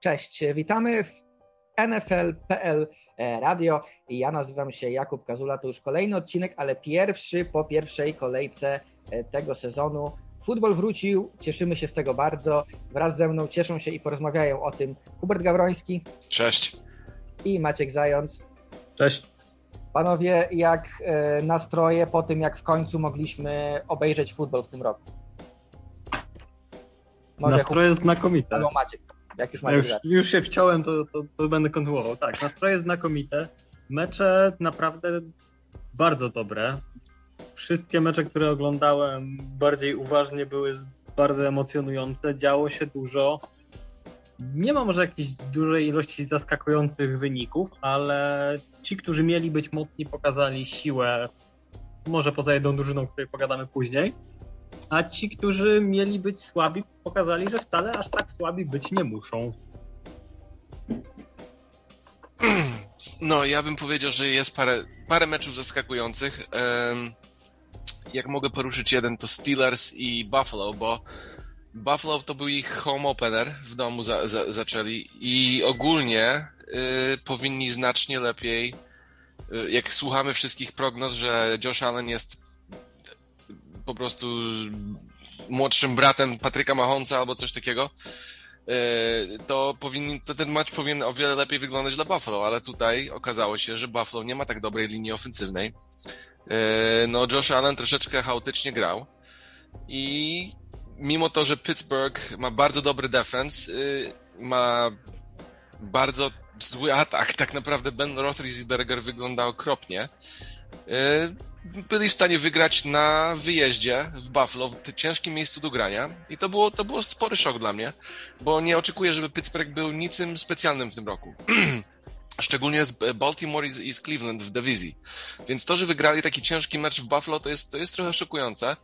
Cześć, 0.00 0.44
witamy 0.54 1.04
w 1.04 1.12
NFL.pl 1.88 2.88
Radio. 3.40 3.82
Ja 4.08 4.32
nazywam 4.32 4.72
się 4.72 4.90
Jakub 4.90 5.24
Kazula, 5.24 5.58
to 5.58 5.66
już 5.66 5.80
kolejny 5.80 6.16
odcinek, 6.16 6.54
ale 6.56 6.76
pierwszy 6.76 7.44
po 7.44 7.64
pierwszej 7.64 8.14
kolejce 8.14 8.80
e, 9.10 9.24
tego 9.24 9.54
sezonu. 9.54 10.12
Futbol 10.42 10.74
wrócił, 10.74 11.32
cieszymy 11.40 11.76
się 11.76 11.88
z 11.88 11.92
tego 11.92 12.14
bardzo. 12.14 12.64
Wraz 12.90 13.16
ze 13.16 13.28
mną 13.28 13.48
cieszą 13.48 13.78
się 13.78 13.90
i 13.90 14.00
porozmawiają 14.00 14.62
o 14.62 14.70
tym 14.70 14.96
Hubert 15.20 15.42
Gawroński. 15.42 16.04
Cześć. 16.28 16.76
I 17.44 17.60
Maciek 17.60 17.90
Zając. 17.90 18.42
Cześć. 18.94 19.22
Panowie, 19.92 20.48
jak 20.50 20.88
e, 21.04 21.42
nastroje 21.42 22.06
po 22.06 22.22
tym, 22.22 22.40
jak 22.40 22.56
w 22.56 22.62
końcu 22.62 22.98
mogliśmy 22.98 23.80
obejrzeć 23.88 24.34
futbol 24.34 24.62
w 24.62 24.68
tym 24.68 24.82
roku? 24.82 25.02
Może 27.38 27.56
nastroje 27.56 27.88
Hubert, 27.88 28.04
znakomite. 28.04 28.56
Albo 28.56 28.70
Maciek. 28.70 29.19
Jak 29.38 29.54
już, 29.54 29.62
już, 29.62 29.86
już 30.04 30.26
się 30.26 30.42
wciąłem, 30.42 30.82
to, 30.82 31.04
to, 31.04 31.22
to 31.36 31.48
będę 31.48 31.70
kontynuował. 31.70 32.16
Tak, 32.16 32.42
nastroje 32.42 32.78
znakomite. 32.78 33.48
Mecze 33.88 34.52
naprawdę 34.60 35.20
bardzo 35.94 36.28
dobre. 36.28 36.78
Wszystkie 37.54 38.00
mecze, 38.00 38.24
które 38.24 38.50
oglądałem 38.50 39.38
bardziej 39.58 39.94
uważnie, 39.94 40.46
były 40.46 40.78
bardzo 41.16 41.48
emocjonujące. 41.48 42.34
Działo 42.34 42.68
się 42.68 42.86
dużo. 42.86 43.40
Nie 44.54 44.72
ma 44.72 44.84
może 44.84 45.00
jakiejś 45.00 45.28
dużej 45.30 45.86
ilości 45.86 46.24
zaskakujących 46.24 47.18
wyników, 47.18 47.70
ale 47.80 48.54
ci, 48.82 48.96
którzy 48.96 49.24
mieli 49.24 49.50
być 49.50 49.72
mocni, 49.72 50.06
pokazali 50.06 50.66
siłę. 50.66 51.28
Może 52.06 52.32
poza 52.32 52.54
jedną 52.54 52.76
drużyną, 52.76 53.02
o 53.02 53.06
której 53.06 53.28
pogadamy 53.28 53.66
później 53.66 54.14
a 54.90 55.02
ci, 55.02 55.30
którzy 55.30 55.80
mieli 55.80 56.18
być 56.18 56.40
słabi, 56.40 56.84
pokazali, 57.04 57.50
że 57.50 57.58
wcale 57.58 57.92
aż 57.92 58.10
tak 58.10 58.32
słabi 58.32 58.64
być 58.64 58.92
nie 58.92 59.04
muszą. 59.04 59.52
No, 63.20 63.44
ja 63.44 63.62
bym 63.62 63.76
powiedział, 63.76 64.10
że 64.10 64.28
jest 64.28 64.56
parę, 64.56 64.84
parę 65.08 65.26
meczów 65.26 65.56
zaskakujących. 65.56 66.46
Jak 68.12 68.26
mogę 68.26 68.50
poruszyć 68.50 68.92
jeden, 68.92 69.16
to 69.16 69.26
Steelers 69.26 69.94
i 69.96 70.24
Buffalo, 70.24 70.74
bo 70.74 71.02
Buffalo 71.74 72.22
to 72.22 72.34
był 72.34 72.48
ich 72.48 72.72
home 72.72 73.08
opener, 73.08 73.54
w 73.64 73.74
domu 73.74 74.02
za, 74.02 74.26
za, 74.26 74.52
zaczęli 74.52 75.08
i 75.20 75.62
ogólnie 75.64 76.48
y, 77.14 77.18
powinni 77.24 77.70
znacznie 77.70 78.20
lepiej, 78.20 78.74
y, 79.52 79.70
jak 79.70 79.94
słuchamy 79.94 80.34
wszystkich 80.34 80.72
prognoz, 80.72 81.12
że 81.12 81.58
Josh 81.64 81.82
Allen 81.82 82.08
jest 82.08 82.49
po 83.90 83.94
prostu 83.94 84.26
młodszym 85.48 85.96
bratem 85.96 86.38
Patryka 86.38 86.74
Mahonca 86.74 87.18
albo 87.18 87.34
coś 87.34 87.52
takiego, 87.52 87.90
e, 88.68 89.38
to, 89.46 89.74
to 90.24 90.34
ten 90.34 90.52
mecz 90.52 90.70
powinien 90.70 91.02
o 91.02 91.12
wiele 91.12 91.34
lepiej 91.34 91.58
wyglądać 91.58 91.96
dla 91.96 92.04
Buffalo, 92.04 92.46
ale 92.46 92.60
tutaj 92.60 93.10
okazało 93.10 93.58
się, 93.58 93.76
że 93.76 93.88
Buffalo 93.88 94.24
nie 94.24 94.34
ma 94.34 94.44
tak 94.44 94.60
dobrej 94.60 94.88
linii 94.88 95.12
ofensywnej. 95.12 95.74
E, 96.50 97.06
no, 97.06 97.26
Josh 97.32 97.50
Allen 97.50 97.76
troszeczkę 97.76 98.22
chaotycznie 98.22 98.72
grał 98.72 99.06
i 99.88 100.52
mimo 100.96 101.30
to, 101.30 101.44
że 101.44 101.56
Pittsburgh 101.56 102.38
ma 102.38 102.50
bardzo 102.50 102.82
dobry 102.82 103.08
defense, 103.08 103.72
e, 103.72 104.44
ma 104.44 104.90
bardzo 105.80 106.30
zły 106.60 106.94
atak, 106.94 107.32
tak 107.32 107.54
naprawdę 107.54 107.92
Ben 107.92 108.18
Roethlisberger 108.18 109.02
wygląda 109.02 109.46
okropnie 109.46 110.08
byli 111.64 112.08
w 112.08 112.12
stanie 112.12 112.38
wygrać 112.38 112.84
na 112.84 113.34
wyjeździe 113.36 114.12
w 114.14 114.28
Buffalo, 114.28 114.68
w 114.68 114.92
ciężkim 114.92 115.34
miejscu 115.34 115.60
do 115.60 115.70
grania. 115.70 116.10
I 116.30 116.38
to 116.38 116.48
było, 116.48 116.70
to 116.70 116.84
było 116.84 117.02
spory 117.02 117.36
szok 117.36 117.58
dla 117.58 117.72
mnie, 117.72 117.92
bo 118.40 118.60
nie 118.60 118.78
oczekuję, 118.78 119.14
żeby 119.14 119.30
Pittsburgh 119.30 119.70
był 119.70 119.92
niczym 119.92 120.38
specjalnym 120.38 120.90
w 120.90 120.94
tym 120.94 121.06
roku. 121.06 121.34
Szczególnie 122.40 122.84
z 122.84 123.14
Baltimore 123.14 123.66
i 123.66 123.92
z, 123.92 124.02
Cleveland 124.02 124.42
w 124.42 124.50
dywizji. 124.50 124.96
Więc 125.48 125.64
to, 125.64 125.76
że 125.76 125.86
wygrali 125.86 126.22
taki 126.22 126.42
ciężki 126.42 126.78
mecz 126.78 127.00
w 127.00 127.04
Buffalo, 127.04 127.40
to 127.40 127.48
jest, 127.48 127.70
to 127.70 127.78
jest 127.78 127.94
trochę 127.94 128.12
szokujące. 128.12 128.76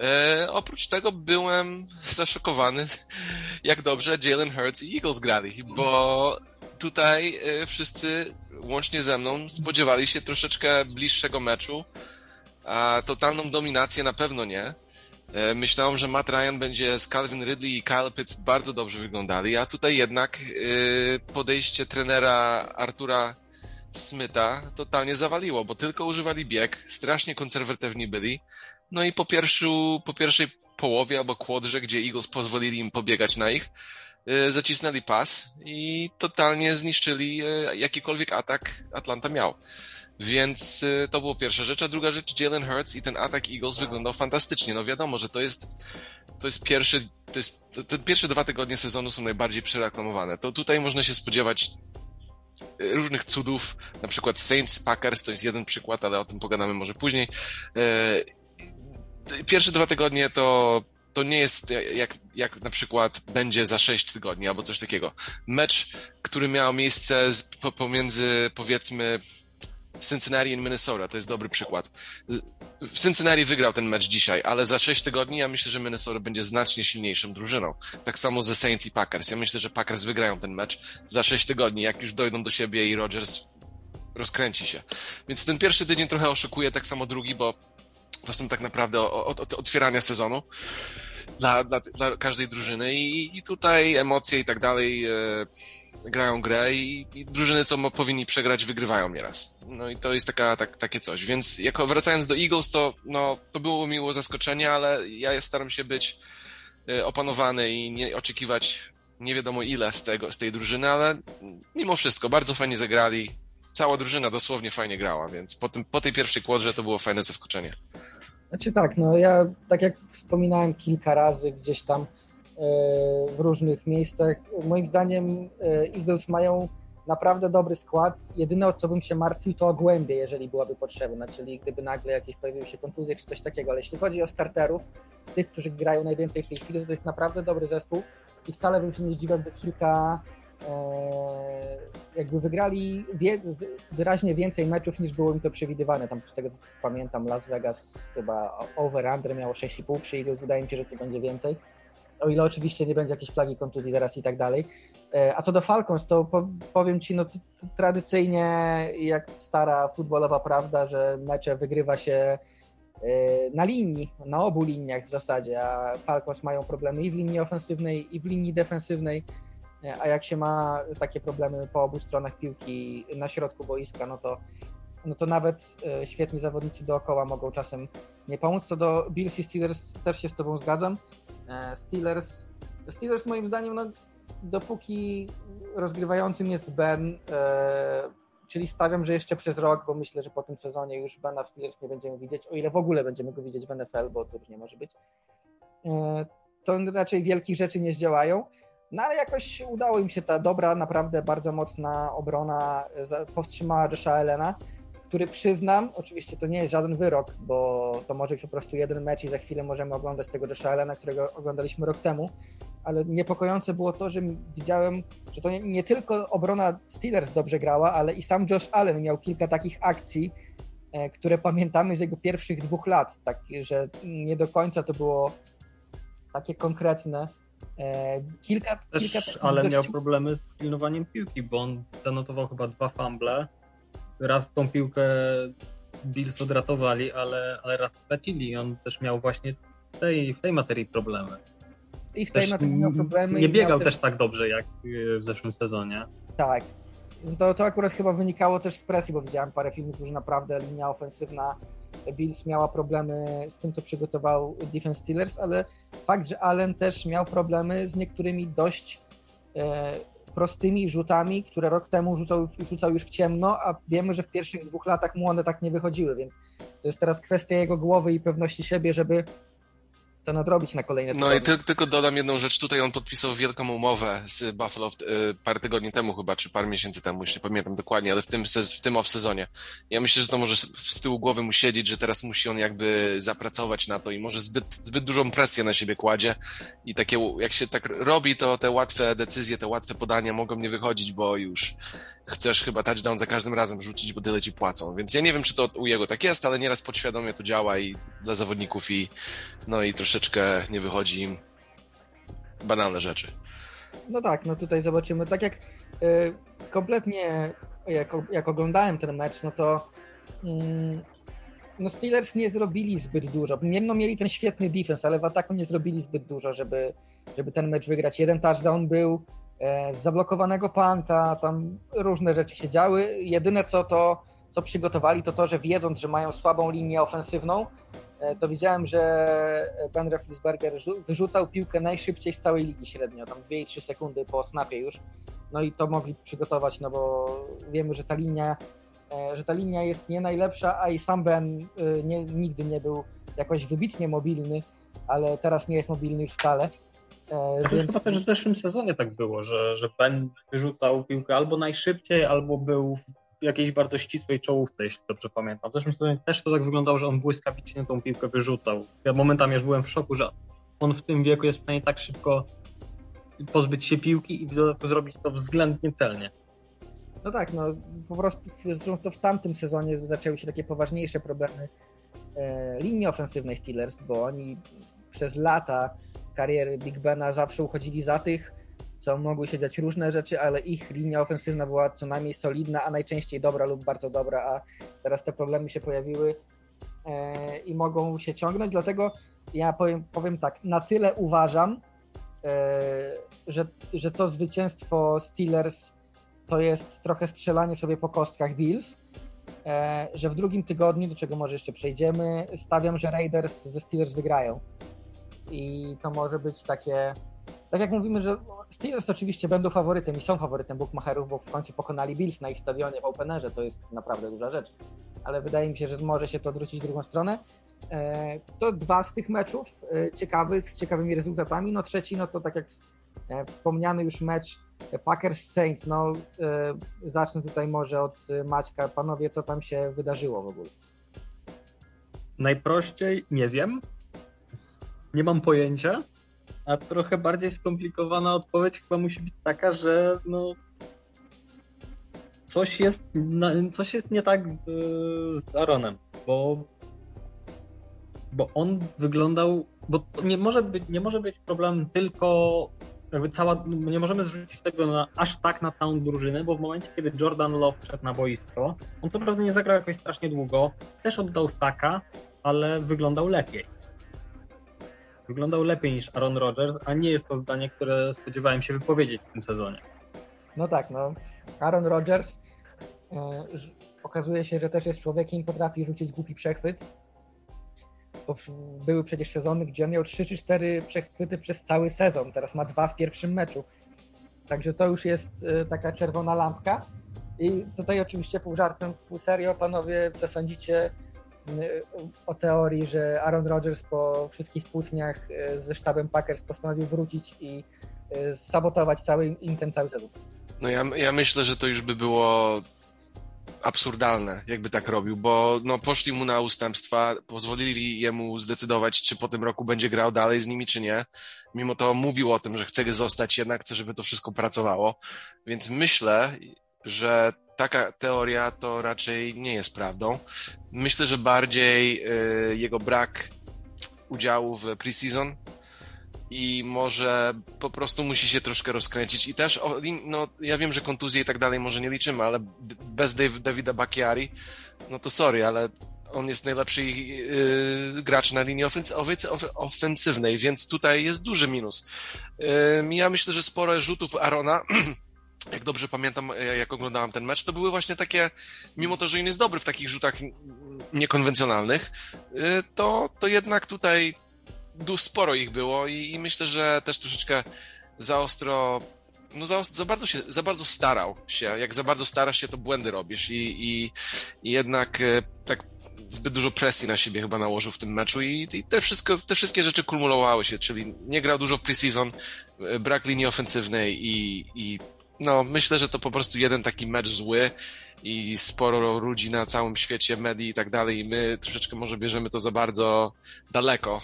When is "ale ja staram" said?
104.72-105.70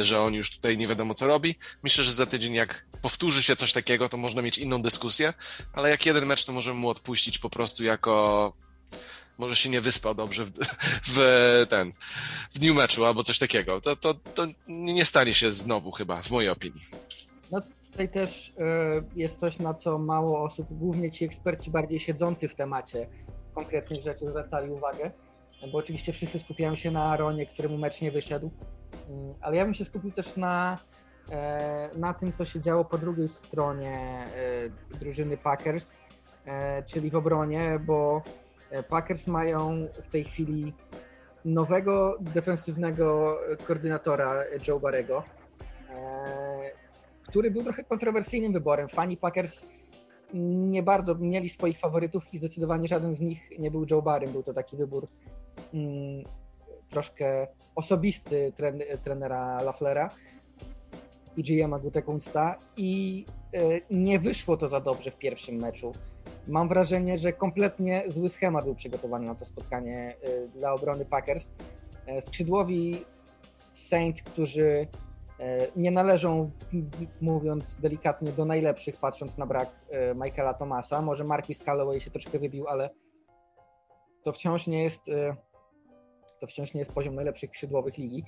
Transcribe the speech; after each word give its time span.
y, 0.00 0.04
że 0.04 0.20
on 0.20 0.34
już 0.34 0.50
tutaj 0.50 0.78
nie 0.78 0.86
wiadomo 0.86 1.14
co 1.14 1.26
robi. 1.26 1.54
Myślę, 1.82 2.04
że 2.04 2.12
za 2.12 2.26
tydzień 2.26 2.54
jak 2.54 2.86
powtórzy 3.02 3.42
się 3.42 3.56
coś 3.56 3.72
takiego, 3.72 4.08
to 4.08 4.16
można 4.16 4.42
mieć 4.42 4.58
inną 4.58 4.82
dyskusję, 4.82 5.32
ale 5.72 5.90
jak 5.90 6.06
jeden 6.06 6.26
mecz, 6.26 6.44
to 6.44 6.52
możemy 6.52 6.80
mu 6.80 6.88
odpuścić 6.88 7.38
po 7.38 7.50
prostu 7.50 7.84
jako 7.84 8.52
może 9.38 9.56
się 9.56 9.68
nie 9.68 9.80
wyspał 9.80 10.14
dobrze 10.14 10.44
w, 10.44 10.50
w 11.04 11.18
ten, 11.68 11.92
w 12.50 12.58
dniu 12.58 12.74
meczu 12.74 13.04
albo 13.04 13.22
coś 13.22 13.38
takiego. 13.38 13.80
To, 13.80 13.96
to, 13.96 14.14
to 14.14 14.46
nie 14.68 15.04
stanie 15.04 15.34
się 15.34 15.52
znowu 15.52 15.92
chyba, 15.92 16.22
w 16.22 16.30
mojej 16.30 16.50
opinii. 16.50 16.82
No 17.50 17.62
Tutaj 17.92 18.08
też 18.08 18.54
e, 18.58 18.62
jest 19.16 19.38
coś, 19.38 19.58
na 19.58 19.74
co 19.74 19.98
mało 19.98 20.42
osób, 20.42 20.66
głównie 20.70 21.10
ci 21.10 21.24
eksperci 21.24 21.70
bardziej 21.70 21.98
siedzący 21.98 22.48
w 22.48 22.54
temacie 22.54 23.06
konkretnych 23.54 24.02
rzeczy 24.02 24.28
zwracali 24.28 24.70
uwagę, 24.70 25.10
bo 25.72 25.78
oczywiście 25.78 26.12
wszyscy 26.12 26.38
skupiają 26.38 26.74
się 26.74 26.90
na 26.90 27.02
Aaronie, 27.04 27.46
któremu 27.46 27.78
mecz 27.78 28.00
nie 28.00 28.12
wyszedł, 28.12 28.50
mm, 29.08 29.34
ale 29.40 29.56
ja 29.56 29.64
bym 29.64 29.74
się 29.74 29.84
skupił 29.84 30.12
też 30.12 30.36
na, 30.36 30.78
e, 31.32 31.90
na 31.96 32.14
tym, 32.14 32.32
co 32.32 32.44
się 32.44 32.60
działo 32.60 32.84
po 32.84 32.98
drugiej 32.98 33.28
stronie 33.28 33.92
e, 34.92 34.98
drużyny 34.98 35.36
Packers, 35.36 36.00
czyli 36.86 37.10
w 37.10 37.16
obronie, 37.16 37.80
bo 37.86 38.22
Packers 38.88 39.26
mają 39.26 39.86
w 40.04 40.08
tej 40.08 40.24
chwili 40.24 40.74
nowego 41.44 42.16
defensywnego 42.20 43.38
koordynatora 43.66 44.34
Joe 44.68 44.80
Barrego 44.80 45.22
który 47.28 47.50
był 47.50 47.64
trochę 47.64 47.84
kontrowersyjnym 47.84 48.52
wyborem. 48.52 48.88
Fani 48.88 49.16
Packers 49.16 49.66
nie 50.34 50.82
bardzo 50.82 51.14
mieli 51.14 51.48
swoich 51.48 51.78
faworytów 51.78 52.34
i 52.34 52.38
zdecydowanie 52.38 52.88
żaden 52.88 53.14
z 53.14 53.20
nich 53.20 53.58
nie 53.58 53.70
był 53.70 53.86
Joe 53.90 54.02
Barrym. 54.02 54.32
Był 54.32 54.42
to 54.42 54.54
taki 54.54 54.76
wybór 54.76 55.08
mm, 55.74 56.24
troszkę 56.88 57.46
osobisty 57.74 58.52
tren, 58.56 58.82
trenera 59.04 59.62
Laflera 59.62 60.10
i 61.36 61.42
GM'a 61.42 61.80
Gutekunsta 61.80 62.56
i 62.76 63.24
y, 63.54 63.80
nie 63.90 64.18
wyszło 64.18 64.56
to 64.56 64.68
za 64.68 64.80
dobrze 64.80 65.10
w 65.10 65.18
pierwszym 65.18 65.56
meczu. 65.56 65.92
Mam 66.48 66.68
wrażenie, 66.68 67.18
że 67.18 67.32
kompletnie 67.32 68.04
zły 68.06 68.28
schemat 68.28 68.64
był 68.64 68.74
przygotowany 68.74 69.26
na 69.26 69.34
to 69.34 69.44
spotkanie 69.44 70.16
y, 70.24 70.48
dla 70.48 70.72
obrony 70.72 71.04
Packers. 71.04 71.50
Y, 72.18 72.20
skrzydłowi 72.20 73.04
Saints, 73.72 74.22
którzy 74.22 74.86
nie 75.76 75.90
należą, 75.90 76.50
mówiąc 77.20 77.76
delikatnie, 77.80 78.32
do 78.32 78.44
najlepszych, 78.44 78.96
patrząc 78.96 79.38
na 79.38 79.46
brak 79.46 79.68
e, 79.90 80.14
Michaela 80.14 80.54
Thomasa. 80.54 81.02
Może 81.02 81.24
Marquis 81.24 81.64
Calloway 81.64 82.00
się 82.00 82.10
troszkę 82.10 82.38
wybił, 82.38 82.68
ale 82.68 82.90
to 84.24 84.32
wciąż 84.32 84.66
nie 84.66 84.82
jest 84.82 85.08
e, 85.08 85.36
to 86.40 86.46
wciąż 86.46 86.74
nie 86.74 86.80
jest 86.80 86.92
poziom 86.92 87.14
najlepszych 87.14 87.50
skrzydłowych 87.50 87.98
ligi. 87.98 88.24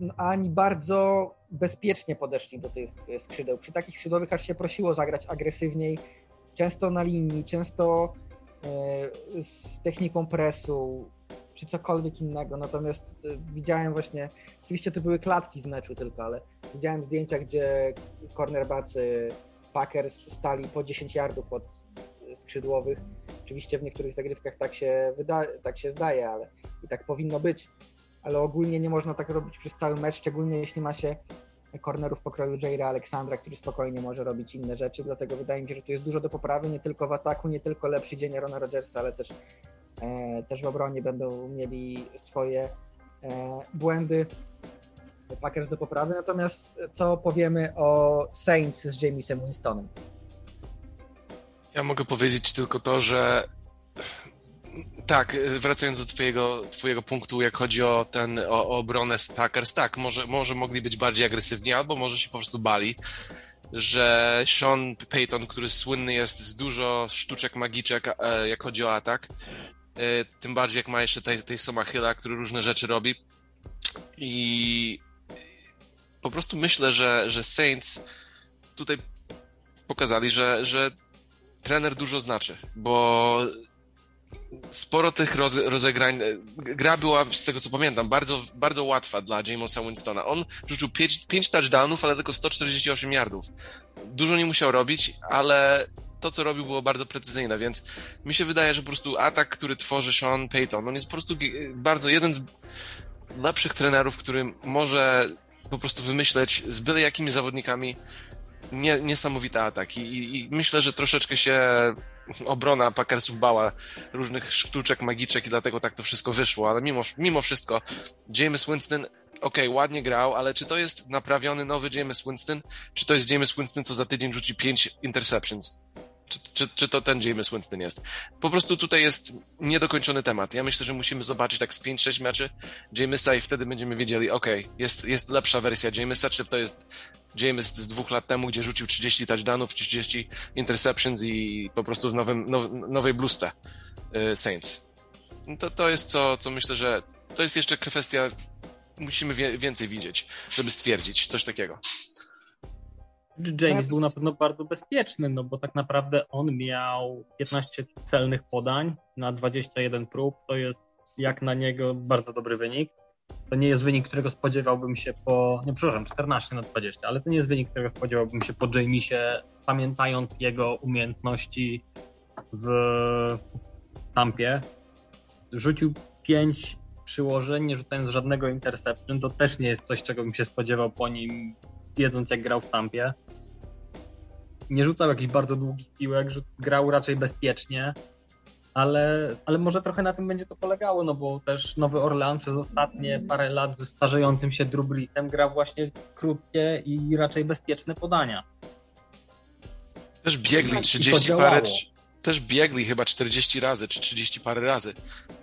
No, 0.00 0.14
ani 0.16 0.50
bardzo 0.50 1.30
bezpiecznie 1.50 2.16
podeszli 2.16 2.58
do 2.58 2.70
tych 2.70 2.90
skrzydeł. 3.18 3.58
Przy 3.58 3.72
takich 3.72 3.96
skrzydłowych 3.96 4.32
aż 4.32 4.46
się 4.46 4.54
prosiło 4.54 4.94
zagrać 4.94 5.26
agresywniej, 5.26 5.98
często 6.54 6.90
na 6.90 7.02
linii, 7.02 7.44
często 7.44 8.12
z 9.40 9.82
techniką 9.82 10.26
presu, 10.26 11.10
czy 11.54 11.66
cokolwiek 11.66 12.20
innego. 12.20 12.56
Natomiast 12.56 13.16
e, 13.24 13.52
widziałem 13.52 13.92
właśnie, 13.92 14.28
oczywiście 14.64 14.90
to 14.90 15.00
były 15.00 15.18
klatki 15.18 15.60
z 15.60 15.66
meczu 15.66 15.94
tylko, 15.94 16.24
ale 16.24 16.40
widziałem 16.74 17.04
zdjęcia, 17.04 17.38
gdzie 17.38 17.94
cornerbacy 18.36 19.28
Packers 19.72 20.32
stali 20.32 20.68
po 20.68 20.84
10 20.84 21.14
yardów 21.14 21.52
od 21.52 21.62
e, 21.62 22.36
skrzydłowych. 22.36 22.98
Oczywiście 23.44 23.78
w 23.78 23.82
niektórych 23.82 24.14
zagrywkach 24.14 24.56
tak 24.56 24.74
się, 24.74 25.12
wyda, 25.16 25.42
tak 25.62 25.78
się 25.78 25.90
zdaje, 25.90 26.30
ale 26.30 26.50
i 26.82 26.88
tak 26.88 27.04
powinno 27.04 27.40
być. 27.40 27.68
Ale 28.22 28.38
ogólnie 28.38 28.80
nie 28.80 28.90
można 28.90 29.14
tak 29.14 29.28
robić 29.28 29.58
przez 29.58 29.76
cały 29.76 29.96
mecz, 29.96 30.14
szczególnie 30.14 30.58
jeśli 30.58 30.82
ma 30.82 30.92
się 30.92 31.16
kornerów 31.80 32.22
pokroju 32.22 32.58
Jaira 32.62 32.88
Aleksandra, 32.88 33.36
który 33.36 33.56
spokojnie 33.56 34.00
może 34.00 34.24
robić 34.24 34.54
inne 34.54 34.76
rzeczy, 34.76 35.04
dlatego 35.04 35.36
wydaje 35.36 35.62
mi 35.62 35.68
się, 35.68 35.74
że 35.74 35.82
tu 35.82 35.92
jest 35.92 36.04
dużo 36.04 36.20
do 36.20 36.28
poprawy, 36.28 36.68
nie 36.68 36.80
tylko 36.80 37.08
w 37.08 37.12
ataku, 37.12 37.48
nie 37.48 37.60
tylko 37.60 37.88
lepszy 37.88 38.16
dzień 38.16 38.36
Arona 38.36 38.58
Rodgersa, 38.58 39.00
ale 39.00 39.12
też 39.12 39.28
też 40.48 40.62
w 40.62 40.66
obronie 40.66 41.02
będą 41.02 41.48
mieli 41.48 42.06
swoje 42.16 42.68
e, 43.22 43.60
błędy. 43.74 44.26
Packers 45.40 45.68
do 45.68 45.76
poprawy. 45.76 46.14
Natomiast 46.14 46.80
co 46.92 47.16
powiemy 47.16 47.72
o 47.76 48.28
Saints 48.32 48.82
z 48.82 49.02
Jamesem 49.02 49.40
Winstonem? 49.40 49.88
Ja 51.74 51.82
mogę 51.82 52.04
powiedzieć 52.04 52.52
tylko 52.52 52.80
to, 52.80 53.00
że 53.00 53.48
tak, 55.06 55.36
wracając 55.58 55.98
do 55.98 56.04
twojego, 56.04 56.62
twojego 56.70 57.02
punktu, 57.02 57.42
jak 57.42 57.56
chodzi 57.56 57.82
o 57.82 58.06
ten, 58.10 58.38
o, 58.38 58.68
o 58.68 58.78
obronę 58.78 59.18
z 59.18 59.28
Packers, 59.28 59.72
tak, 59.72 59.96
może, 59.96 60.26
może 60.26 60.54
mogli 60.54 60.82
być 60.82 60.96
bardziej 60.96 61.26
agresywni, 61.26 61.72
albo 61.72 61.96
może 61.96 62.18
się 62.18 62.28
po 62.28 62.38
prostu 62.38 62.58
bali, 62.58 62.96
że 63.72 64.44
Sean 64.46 64.96
Payton, 65.10 65.46
który 65.46 65.68
słynny 65.68 66.14
jest 66.14 66.40
z 66.40 66.56
dużo 66.56 67.06
sztuczek 67.10 67.56
magiczek, 67.56 68.08
e, 68.18 68.48
jak 68.48 68.62
chodzi 68.62 68.84
o 68.84 68.94
atak, 68.94 69.28
E, 69.28 69.73
tym 70.40 70.54
bardziej 70.54 70.76
jak 70.76 70.88
ma 70.88 71.02
jeszcze 71.02 71.22
tej, 71.22 71.42
tej 71.42 71.58
Soma 71.58 71.84
Hilla, 71.84 72.14
który 72.14 72.36
różne 72.36 72.62
rzeczy 72.62 72.86
robi. 72.86 73.14
I 74.16 74.98
po 76.22 76.30
prostu 76.30 76.56
myślę, 76.56 76.92
że, 76.92 77.30
że 77.30 77.42
Saints 77.42 78.08
tutaj 78.76 78.98
pokazali, 79.86 80.30
że, 80.30 80.66
że 80.66 80.90
trener 81.62 81.94
dużo 81.94 82.20
znaczy, 82.20 82.56
bo 82.76 83.40
sporo 84.70 85.12
tych 85.12 85.34
roze, 85.34 85.70
rozegrań. 85.70 86.20
Gra 86.56 86.96
była, 86.96 87.24
z 87.32 87.44
tego 87.44 87.60
co 87.60 87.70
pamiętam, 87.70 88.08
bardzo, 88.08 88.42
bardzo 88.54 88.84
łatwa 88.84 89.22
dla 89.22 89.42
Jamesa 89.46 89.82
Winstona. 89.82 90.24
On 90.26 90.44
rzucił 90.66 90.88
5, 90.88 91.26
5 91.26 91.50
touchdownów, 91.50 92.04
ale 92.04 92.14
tylko 92.14 92.32
148 92.32 93.12
yardów. 93.12 93.46
Dużo 94.04 94.36
nie 94.36 94.46
musiał 94.46 94.72
robić, 94.72 95.12
ale 95.30 95.86
to, 96.24 96.30
co 96.30 96.44
robił, 96.44 96.64
było 96.64 96.82
bardzo 96.82 97.06
precyzyjne, 97.06 97.58
więc 97.58 97.84
mi 98.24 98.34
się 98.34 98.44
wydaje, 98.44 98.74
że 98.74 98.82
po 98.82 98.86
prostu 98.86 99.18
atak, 99.18 99.48
który 99.48 99.76
tworzy 99.76 100.12
Sean 100.12 100.48
Payton, 100.48 100.88
on 100.88 100.94
jest 100.94 101.06
po 101.06 101.12
prostu 101.12 101.34
bardzo 101.74 102.08
jeden 102.08 102.34
z 102.34 102.40
lepszych 103.38 103.74
trenerów, 103.74 104.16
który 104.16 104.54
może 104.64 105.28
po 105.70 105.78
prostu 105.78 106.02
wymyśleć 106.02 106.64
z 106.68 106.80
byle 106.80 107.00
jakimi 107.00 107.30
zawodnikami 107.30 107.96
nie, 108.72 109.00
ataki. 109.60 110.00
I, 110.00 110.40
I, 110.40 110.48
myślę, 110.50 110.80
że 110.80 110.92
troszeczkę 110.92 111.36
się 111.36 111.60
obrona 112.44 112.90
Packersów 112.90 113.38
bała 113.38 113.72
różnych 114.12 114.52
sztuczek, 114.52 115.02
magiczek 115.02 115.46
i 115.46 115.50
dlatego 115.50 115.80
tak 115.80 115.94
to 115.94 116.02
wszystko 116.02 116.32
wyszło, 116.32 116.70
ale 116.70 116.82
mimo, 116.82 117.02
mimo 117.18 117.42
wszystko 117.42 117.82
James 118.38 118.66
Winston 118.66 119.06
ok, 119.40 119.58
ładnie 119.68 120.02
grał, 120.02 120.34
ale 120.34 120.54
czy 120.54 120.64
to 120.64 120.76
jest 120.76 121.08
naprawiony 121.08 121.64
nowy 121.64 121.88
James 121.92 122.24
Winston, 122.24 122.62
czy 122.94 123.06
to 123.06 123.14
jest 123.14 123.30
James 123.30 123.56
Winston, 123.56 123.84
co 123.84 123.94
za 123.94 124.04
tydzień 124.04 124.32
rzuci 124.32 124.54
5 124.54 124.96
interceptions? 125.02 125.82
Czy, 126.28 126.38
czy, 126.54 126.68
czy 126.68 126.88
to 126.88 127.02
ten 127.02 127.22
James 127.22 127.50
Winston 127.50 127.80
jest? 127.80 128.02
Po 128.40 128.50
prostu 128.50 128.76
tutaj 128.76 129.02
jest 129.02 129.32
niedokończony 129.60 130.22
temat. 130.22 130.54
Ja 130.54 130.64
myślę, 130.64 130.86
że 130.86 130.92
musimy 130.92 131.24
zobaczyć 131.24 131.58
tak 131.58 131.74
z 131.74 131.82
5-6 131.82 132.22
meczy 132.22 132.50
Jamesa 132.92 133.34
i 133.34 133.40
wtedy 133.40 133.66
będziemy 133.66 133.96
wiedzieli, 133.96 134.30
ok, 134.30 134.46
jest, 134.78 135.04
jest 135.04 135.28
lepsza 135.28 135.60
wersja 135.60 135.90
Jamesa, 135.96 136.30
czy 136.30 136.44
to 136.44 136.58
jest 136.58 136.86
James 137.36 137.76
z 137.76 137.86
dwóch 137.86 138.10
lat 138.10 138.26
temu, 138.26 138.46
gdzie 138.46 138.62
rzucił 138.62 138.86
30 138.86 139.26
touchdownów, 139.26 139.74
30 139.74 140.28
interceptions 140.56 141.22
i 141.22 141.70
po 141.74 141.84
prostu 141.84 142.10
w 142.10 142.14
nowym, 142.14 142.50
now, 142.50 142.62
nowej 142.88 143.14
bluzce 143.14 143.50
y, 144.32 144.36
Saints. 144.36 144.86
To, 145.58 145.70
to 145.70 145.90
jest 145.90 146.08
co, 146.08 146.38
co 146.38 146.50
myślę, 146.50 146.76
że 146.76 147.02
to 147.34 147.42
jest 147.42 147.56
jeszcze 147.56 147.76
kwestia, 147.76 148.30
musimy 148.98 149.34
wie, 149.34 149.58
więcej 149.58 149.88
widzieć, 149.88 150.26
żeby 150.50 150.70
stwierdzić 150.70 151.26
coś 151.26 151.44
takiego. 151.44 151.78
James 153.60 153.86
był 153.86 154.00
na 154.00 154.10
pewno 154.10 154.32
bardzo 154.32 154.64
bezpieczny, 154.64 155.28
no 155.28 155.44
bo 155.44 155.58
tak 155.58 155.74
naprawdę 155.74 156.28
on 156.28 156.56
miał 156.56 157.24
15 157.38 157.84
celnych 158.04 158.40
podań 158.50 158.94
na 159.16 159.32
21 159.32 160.06
prób. 160.06 160.34
To 160.48 160.56
jest 160.56 160.82
jak 161.18 161.42
na 161.42 161.54
niego 161.54 161.94
bardzo 161.94 162.32
dobry 162.32 162.56
wynik. 162.56 162.90
To 163.50 163.56
nie 163.56 163.68
jest 163.68 163.82
wynik, 163.82 164.08
którego 164.08 164.30
spodziewałbym 164.30 164.96
się 164.96 165.14
po, 165.24 165.62
nie 165.66 165.74
przepraszam, 165.74 166.04
14 166.04 166.54
na 166.54 166.62
20, 166.62 167.08
ale 167.08 167.20
to 167.20 167.30
nie 167.30 167.36
jest 167.36 167.48
wynik, 167.48 167.70
którego 167.70 167.90
spodziewałbym 167.90 168.42
się 168.42 168.54
po 168.54 168.68
Jamesie, 168.74 169.42
pamiętając 169.66 170.36
jego 170.40 170.74
umiejętności 170.74 171.84
w 172.52 172.68
Tampie. 174.14 174.60
Rzucił 175.52 175.92
5 176.22 176.78
przyłożeń, 177.04 177.64
nie 177.64 177.76
rzucając 177.76 178.10
żadnego 178.10 178.48
interception. 178.48 179.20
To 179.20 179.30
też 179.30 179.58
nie 179.58 179.68
jest 179.68 179.82
coś, 179.82 180.02
czego 180.02 180.22
bym 180.22 180.34
się 180.34 180.44
spodziewał 180.44 180.90
po 180.90 181.08
nim, 181.08 181.54
wiedząc 181.96 182.30
jak 182.30 182.42
grał 182.42 182.60
w 182.60 182.70
Tampie. 182.70 183.12
Nie 184.70 184.84
rzucał 184.84 185.08
jakichś 185.08 185.32
bardzo 185.32 185.56
długich 185.56 185.90
piłek, 185.98 186.28
grał 186.58 186.90
raczej 186.90 187.16
bezpiecznie 187.16 187.94
ale, 188.74 189.36
ale 189.46 189.58
może 189.58 189.82
trochę 189.82 190.02
na 190.02 190.12
tym 190.12 190.28
będzie 190.28 190.46
to 190.46 190.56
polegało, 190.56 191.04
no 191.04 191.14
bo 191.14 191.40
też 191.44 191.76
Nowy 191.76 192.00
Orlean 192.00 192.38
przez 192.38 192.56
ostatnie 192.56 193.20
parę 193.28 193.50
lat 193.50 193.78
ze 193.78 193.86
starzejącym 193.86 194.52
się 194.52 194.64
Drew 194.64 194.86
Breesem 194.86 195.28
grał 195.28 195.50
właśnie 195.50 195.90
krótkie 196.14 196.82
i 196.86 197.16
raczej 197.16 197.44
bezpieczne 197.44 197.94
podania. 197.94 198.42
Też 200.22 200.38
biegli 200.38 200.80
30 200.80 201.32
parę, 201.32 201.62
też 202.22 202.40
biegli 202.40 202.84
chyba 202.84 203.04
40 203.04 203.60
razy, 203.60 203.88
czy 203.88 204.00
30 204.00 204.40
parę 204.40 204.60
razy. 204.60 204.94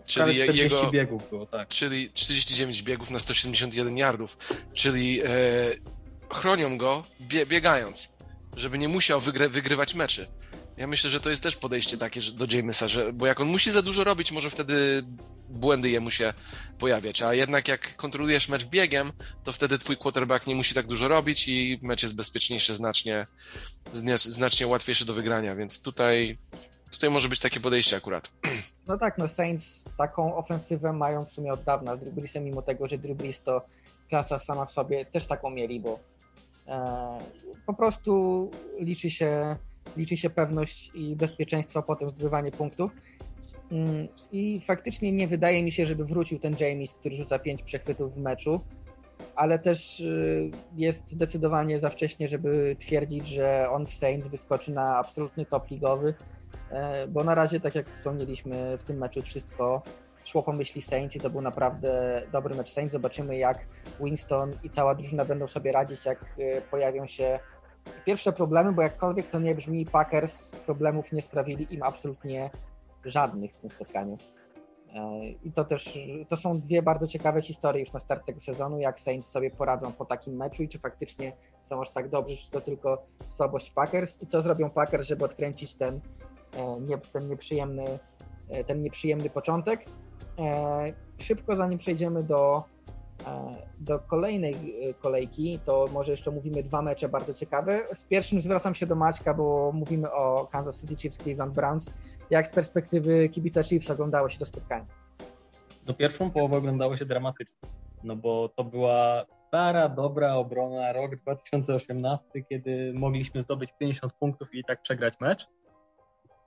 Czyli 0.06 0.36
40 0.36 0.58
jego, 0.58 0.92
biegów 0.92 1.30
było, 1.30 1.46
tak. 1.46 1.68
Czyli 1.68 2.10
49 2.14 2.84
biegów 2.84 3.12
na 3.12 3.20
171 3.20 3.98
yardów, 3.98 4.38
czyli 4.74 5.22
e, 5.22 5.28
chronią 6.34 6.78
go 6.78 7.04
bie, 7.22 7.46
biegając, 7.46 8.16
żeby 8.56 8.78
nie 8.78 8.88
musiał 8.88 9.20
wygry, 9.20 9.50
wygrywać 9.50 9.96
meczy. 9.96 10.28
Ja 10.78 10.88
myślę, 10.88 11.10
że 11.10 11.20
to 11.20 11.30
jest 11.30 11.44
też 11.44 11.56
podejście 11.56 11.98
takie 11.98 12.22
do 12.34 12.56
Jamesa, 12.56 12.88
że, 12.88 13.14
bo 13.14 13.28
jak 13.28 13.40
on 13.40 13.48
musi 13.48 13.72
za 13.72 13.82
dużo 13.82 14.04
robić, 14.04 14.32
może 14.32 14.50
wtedy 14.50 15.04
błędy 15.50 15.90
jemu 15.90 16.12
się 16.12 16.34
pojawiać, 16.80 17.22
a 17.22 17.34
jednak 17.34 17.68
jak 17.68 17.96
kontrolujesz 17.96 18.50
mecz 18.50 18.66
biegiem, 18.66 19.12
to 19.44 19.52
wtedy 19.52 19.78
twój 19.78 19.98
quarterback 19.98 20.48
nie 20.48 20.56
musi 20.56 20.76
tak 20.76 20.88
dużo 20.88 21.08
robić 21.08 21.48
i 21.48 21.80
mecz 21.82 22.04
jest 22.04 22.16
bezpieczniejszy, 22.16 22.76
znacznie, 22.76 23.28
znacznie 24.18 24.68
łatwiejszy 24.68 25.06
do 25.06 25.14
wygrania, 25.14 25.56
więc 25.56 25.82
tutaj, 25.82 26.38
tutaj 26.92 27.10
może 27.10 27.30
być 27.30 27.40
takie 27.40 27.60
podejście 27.60 27.96
akurat. 27.96 28.30
No 28.88 28.98
tak, 28.98 29.18
no 29.18 29.28
Saints 29.28 29.86
taką 29.98 30.36
ofensywę 30.36 30.94
mają 30.94 31.26
w 31.26 31.30
sumie 31.30 31.54
od 31.54 31.64
dawna 31.64 31.96
z 31.96 32.00
Drew 32.00 32.36
mimo 32.36 32.62
tego, 32.62 32.88
że 32.88 32.98
Drew 32.98 33.42
to 33.44 33.66
klasa 34.10 34.40
sama 34.40 34.66
w 34.66 34.72
sobie, 34.72 35.06
też 35.06 35.26
taką 35.26 35.50
mieli, 35.50 35.80
bo 35.80 36.00
po 37.66 37.74
prostu 37.74 38.52
liczy 38.80 39.10
się 39.10 39.56
liczy 39.98 40.18
się 40.18 40.30
pewność 40.30 40.92
i 40.94 41.16
bezpieczeństwo, 41.16 41.80
a 41.80 41.82
potem 41.82 42.10
zdobywanie 42.10 42.52
punktów. 42.52 42.92
Mm, 43.72 44.08
I 44.32 44.62
faktycznie 44.62 45.12
nie 45.12 45.28
wydaje 45.28 45.64
mi 45.64 45.72
się, 45.72 45.86
żeby 45.86 46.06
wrócił 46.06 46.40
ten 46.40 46.56
James, 46.60 46.94
który 46.94 47.16
rzuca 47.16 47.40
pięć 47.40 47.62
przechwytów 47.62 48.14
w 48.16 48.18
meczu, 48.18 48.62
ale 49.36 49.60
też 49.60 50.00
y, 50.00 50.52
jest 50.76 51.08
zdecydowanie 51.08 51.80
za 51.80 51.90
wcześnie, 51.90 52.28
żeby 52.28 52.76
twierdzić, 52.80 53.28
że 53.28 53.70
on 53.70 53.86
w 53.86 53.94
Saints 53.94 54.28
wyskoczy 54.28 54.72
na 54.72 54.98
absolutny 54.98 55.46
top 55.46 55.72
ligowy, 55.72 56.14
e, 56.72 57.08
bo 57.08 57.24
na 57.24 57.36
razie, 57.36 57.60
tak 57.60 57.76
jak 57.76 57.90
wspomnieliśmy, 57.90 58.78
w 58.78 58.84
tym 58.84 58.98
meczu 58.98 59.22
wszystko 59.22 59.82
szło 60.26 60.44
po 60.44 60.54
myśli 60.54 60.82
Saints 60.82 61.16
i 61.16 61.20
to 61.20 61.30
był 61.30 61.42
naprawdę 61.42 62.22
dobry 62.32 62.56
mecz 62.56 62.70
Saints. 62.70 62.92
Zobaczymy, 62.92 63.38
jak 63.38 63.60
Winston 64.00 64.52
i 64.64 64.70
cała 64.70 64.96
drużyna 64.96 65.26
będą 65.26 65.48
sobie 65.48 65.72
radzić, 65.72 66.06
jak 66.06 66.26
y, 66.40 66.62
pojawią 66.72 67.08
się 67.08 67.40
pierwsze 68.06 68.34
problemy, 68.34 68.72
bo 68.72 68.82
jakkolwiek 68.82 69.30
to 69.30 69.40
nie 69.40 69.56
brzmi, 69.56 69.86
Packers 69.86 70.52
problemów 70.52 71.12
nie 71.12 71.22
sprawili 71.22 71.74
im 71.74 71.84
absolutnie 71.84 72.50
żadnych 73.06 73.52
w 73.52 73.58
tym 73.58 73.70
spotkaniu. 73.70 74.18
E, 74.96 75.26
I 75.44 75.52
to 75.52 75.64
też, 75.64 76.00
to 76.30 76.38
są 76.38 76.60
dwie 76.60 76.82
bardzo 76.82 77.08
ciekawe 77.08 77.42
historie 77.42 77.80
już 77.80 77.94
na 77.94 78.00
start 78.00 78.26
tego 78.26 78.40
sezonu, 78.40 78.80
jak 78.80 79.00
Saints 79.00 79.30
sobie 79.30 79.52
poradzą 79.52 79.92
po 79.92 80.06
takim 80.06 80.36
meczu 80.36 80.64
i 80.64 80.70
czy 80.70 80.80
faktycznie 80.80 81.34
są 81.62 81.82
aż 81.82 81.90
tak 81.90 82.10
dobrzy, 82.10 82.38
czy 82.38 82.52
to 82.52 82.62
tylko 82.62 83.06
słabość 83.30 83.72
Packers 83.72 84.24
i 84.24 84.28
co 84.28 84.42
zrobią 84.42 84.70
Packers, 84.70 85.08
żeby 85.08 85.26
odkręcić 85.26 85.76
ten, 85.76 86.02
e, 86.54 86.98
ten, 87.14 87.28
nieprzyjemny, 87.28 88.00
e, 88.50 88.64
ten 88.64 88.82
nieprzyjemny 88.82 89.30
początek. 89.30 89.86
Szybko 91.18 91.56
zanim 91.56 91.78
przejdziemy 91.78 92.24
do 92.24 92.64
E, 93.28 93.56
do 93.80 94.00
kolejnej 94.00 94.54
e, 94.54 94.94
kolejki, 94.94 95.60
to 95.66 95.86
może 95.94 96.12
jeszcze 96.12 96.32
mówimy 96.32 96.64
dwa 96.64 96.82
mecze 96.82 97.10
bardzo 97.10 97.34
ciekawe. 97.34 97.82
Z 97.94 98.04
pierwszym 98.04 98.42
zwracam 98.42 98.76
się 98.76 98.86
do 98.86 98.96
Maćka, 98.96 99.34
bo 99.34 99.72
mówimy 99.72 100.12
o 100.12 100.48
Kansas 100.52 100.82
City 100.82 100.96
Chiefs, 100.96 101.18
Cleveland 101.18 101.54
Browns. 101.54 101.92
Jak 102.30 102.48
z 102.48 102.52
perspektywy 102.52 103.30
kibica 103.30 103.64
Chiefs 103.64 103.90
oglądało 103.90 104.30
się 104.30 104.40
to 104.40 104.46
spotkanie? 104.46 104.86
Do 105.86 105.94
pierwszą 105.94 106.32
połowę 106.32 106.58
oglądało 106.58 106.98
się 106.98 107.06
dramatycznie, 107.06 107.70
no 108.04 108.16
bo 108.16 108.50
to 108.50 108.64
była 108.64 109.26
stara, 109.48 109.90
dobra 109.90 110.36
obrona, 110.36 110.94
rok 110.94 111.16
2018, 111.16 112.26
kiedy 112.50 112.94
mogliśmy 112.96 113.42
zdobyć 113.42 113.74
50 113.80 114.14
punktów 114.14 114.56
i 114.56 114.64
tak 114.64 114.82
przegrać 114.82 115.14
mecz. 115.20 115.48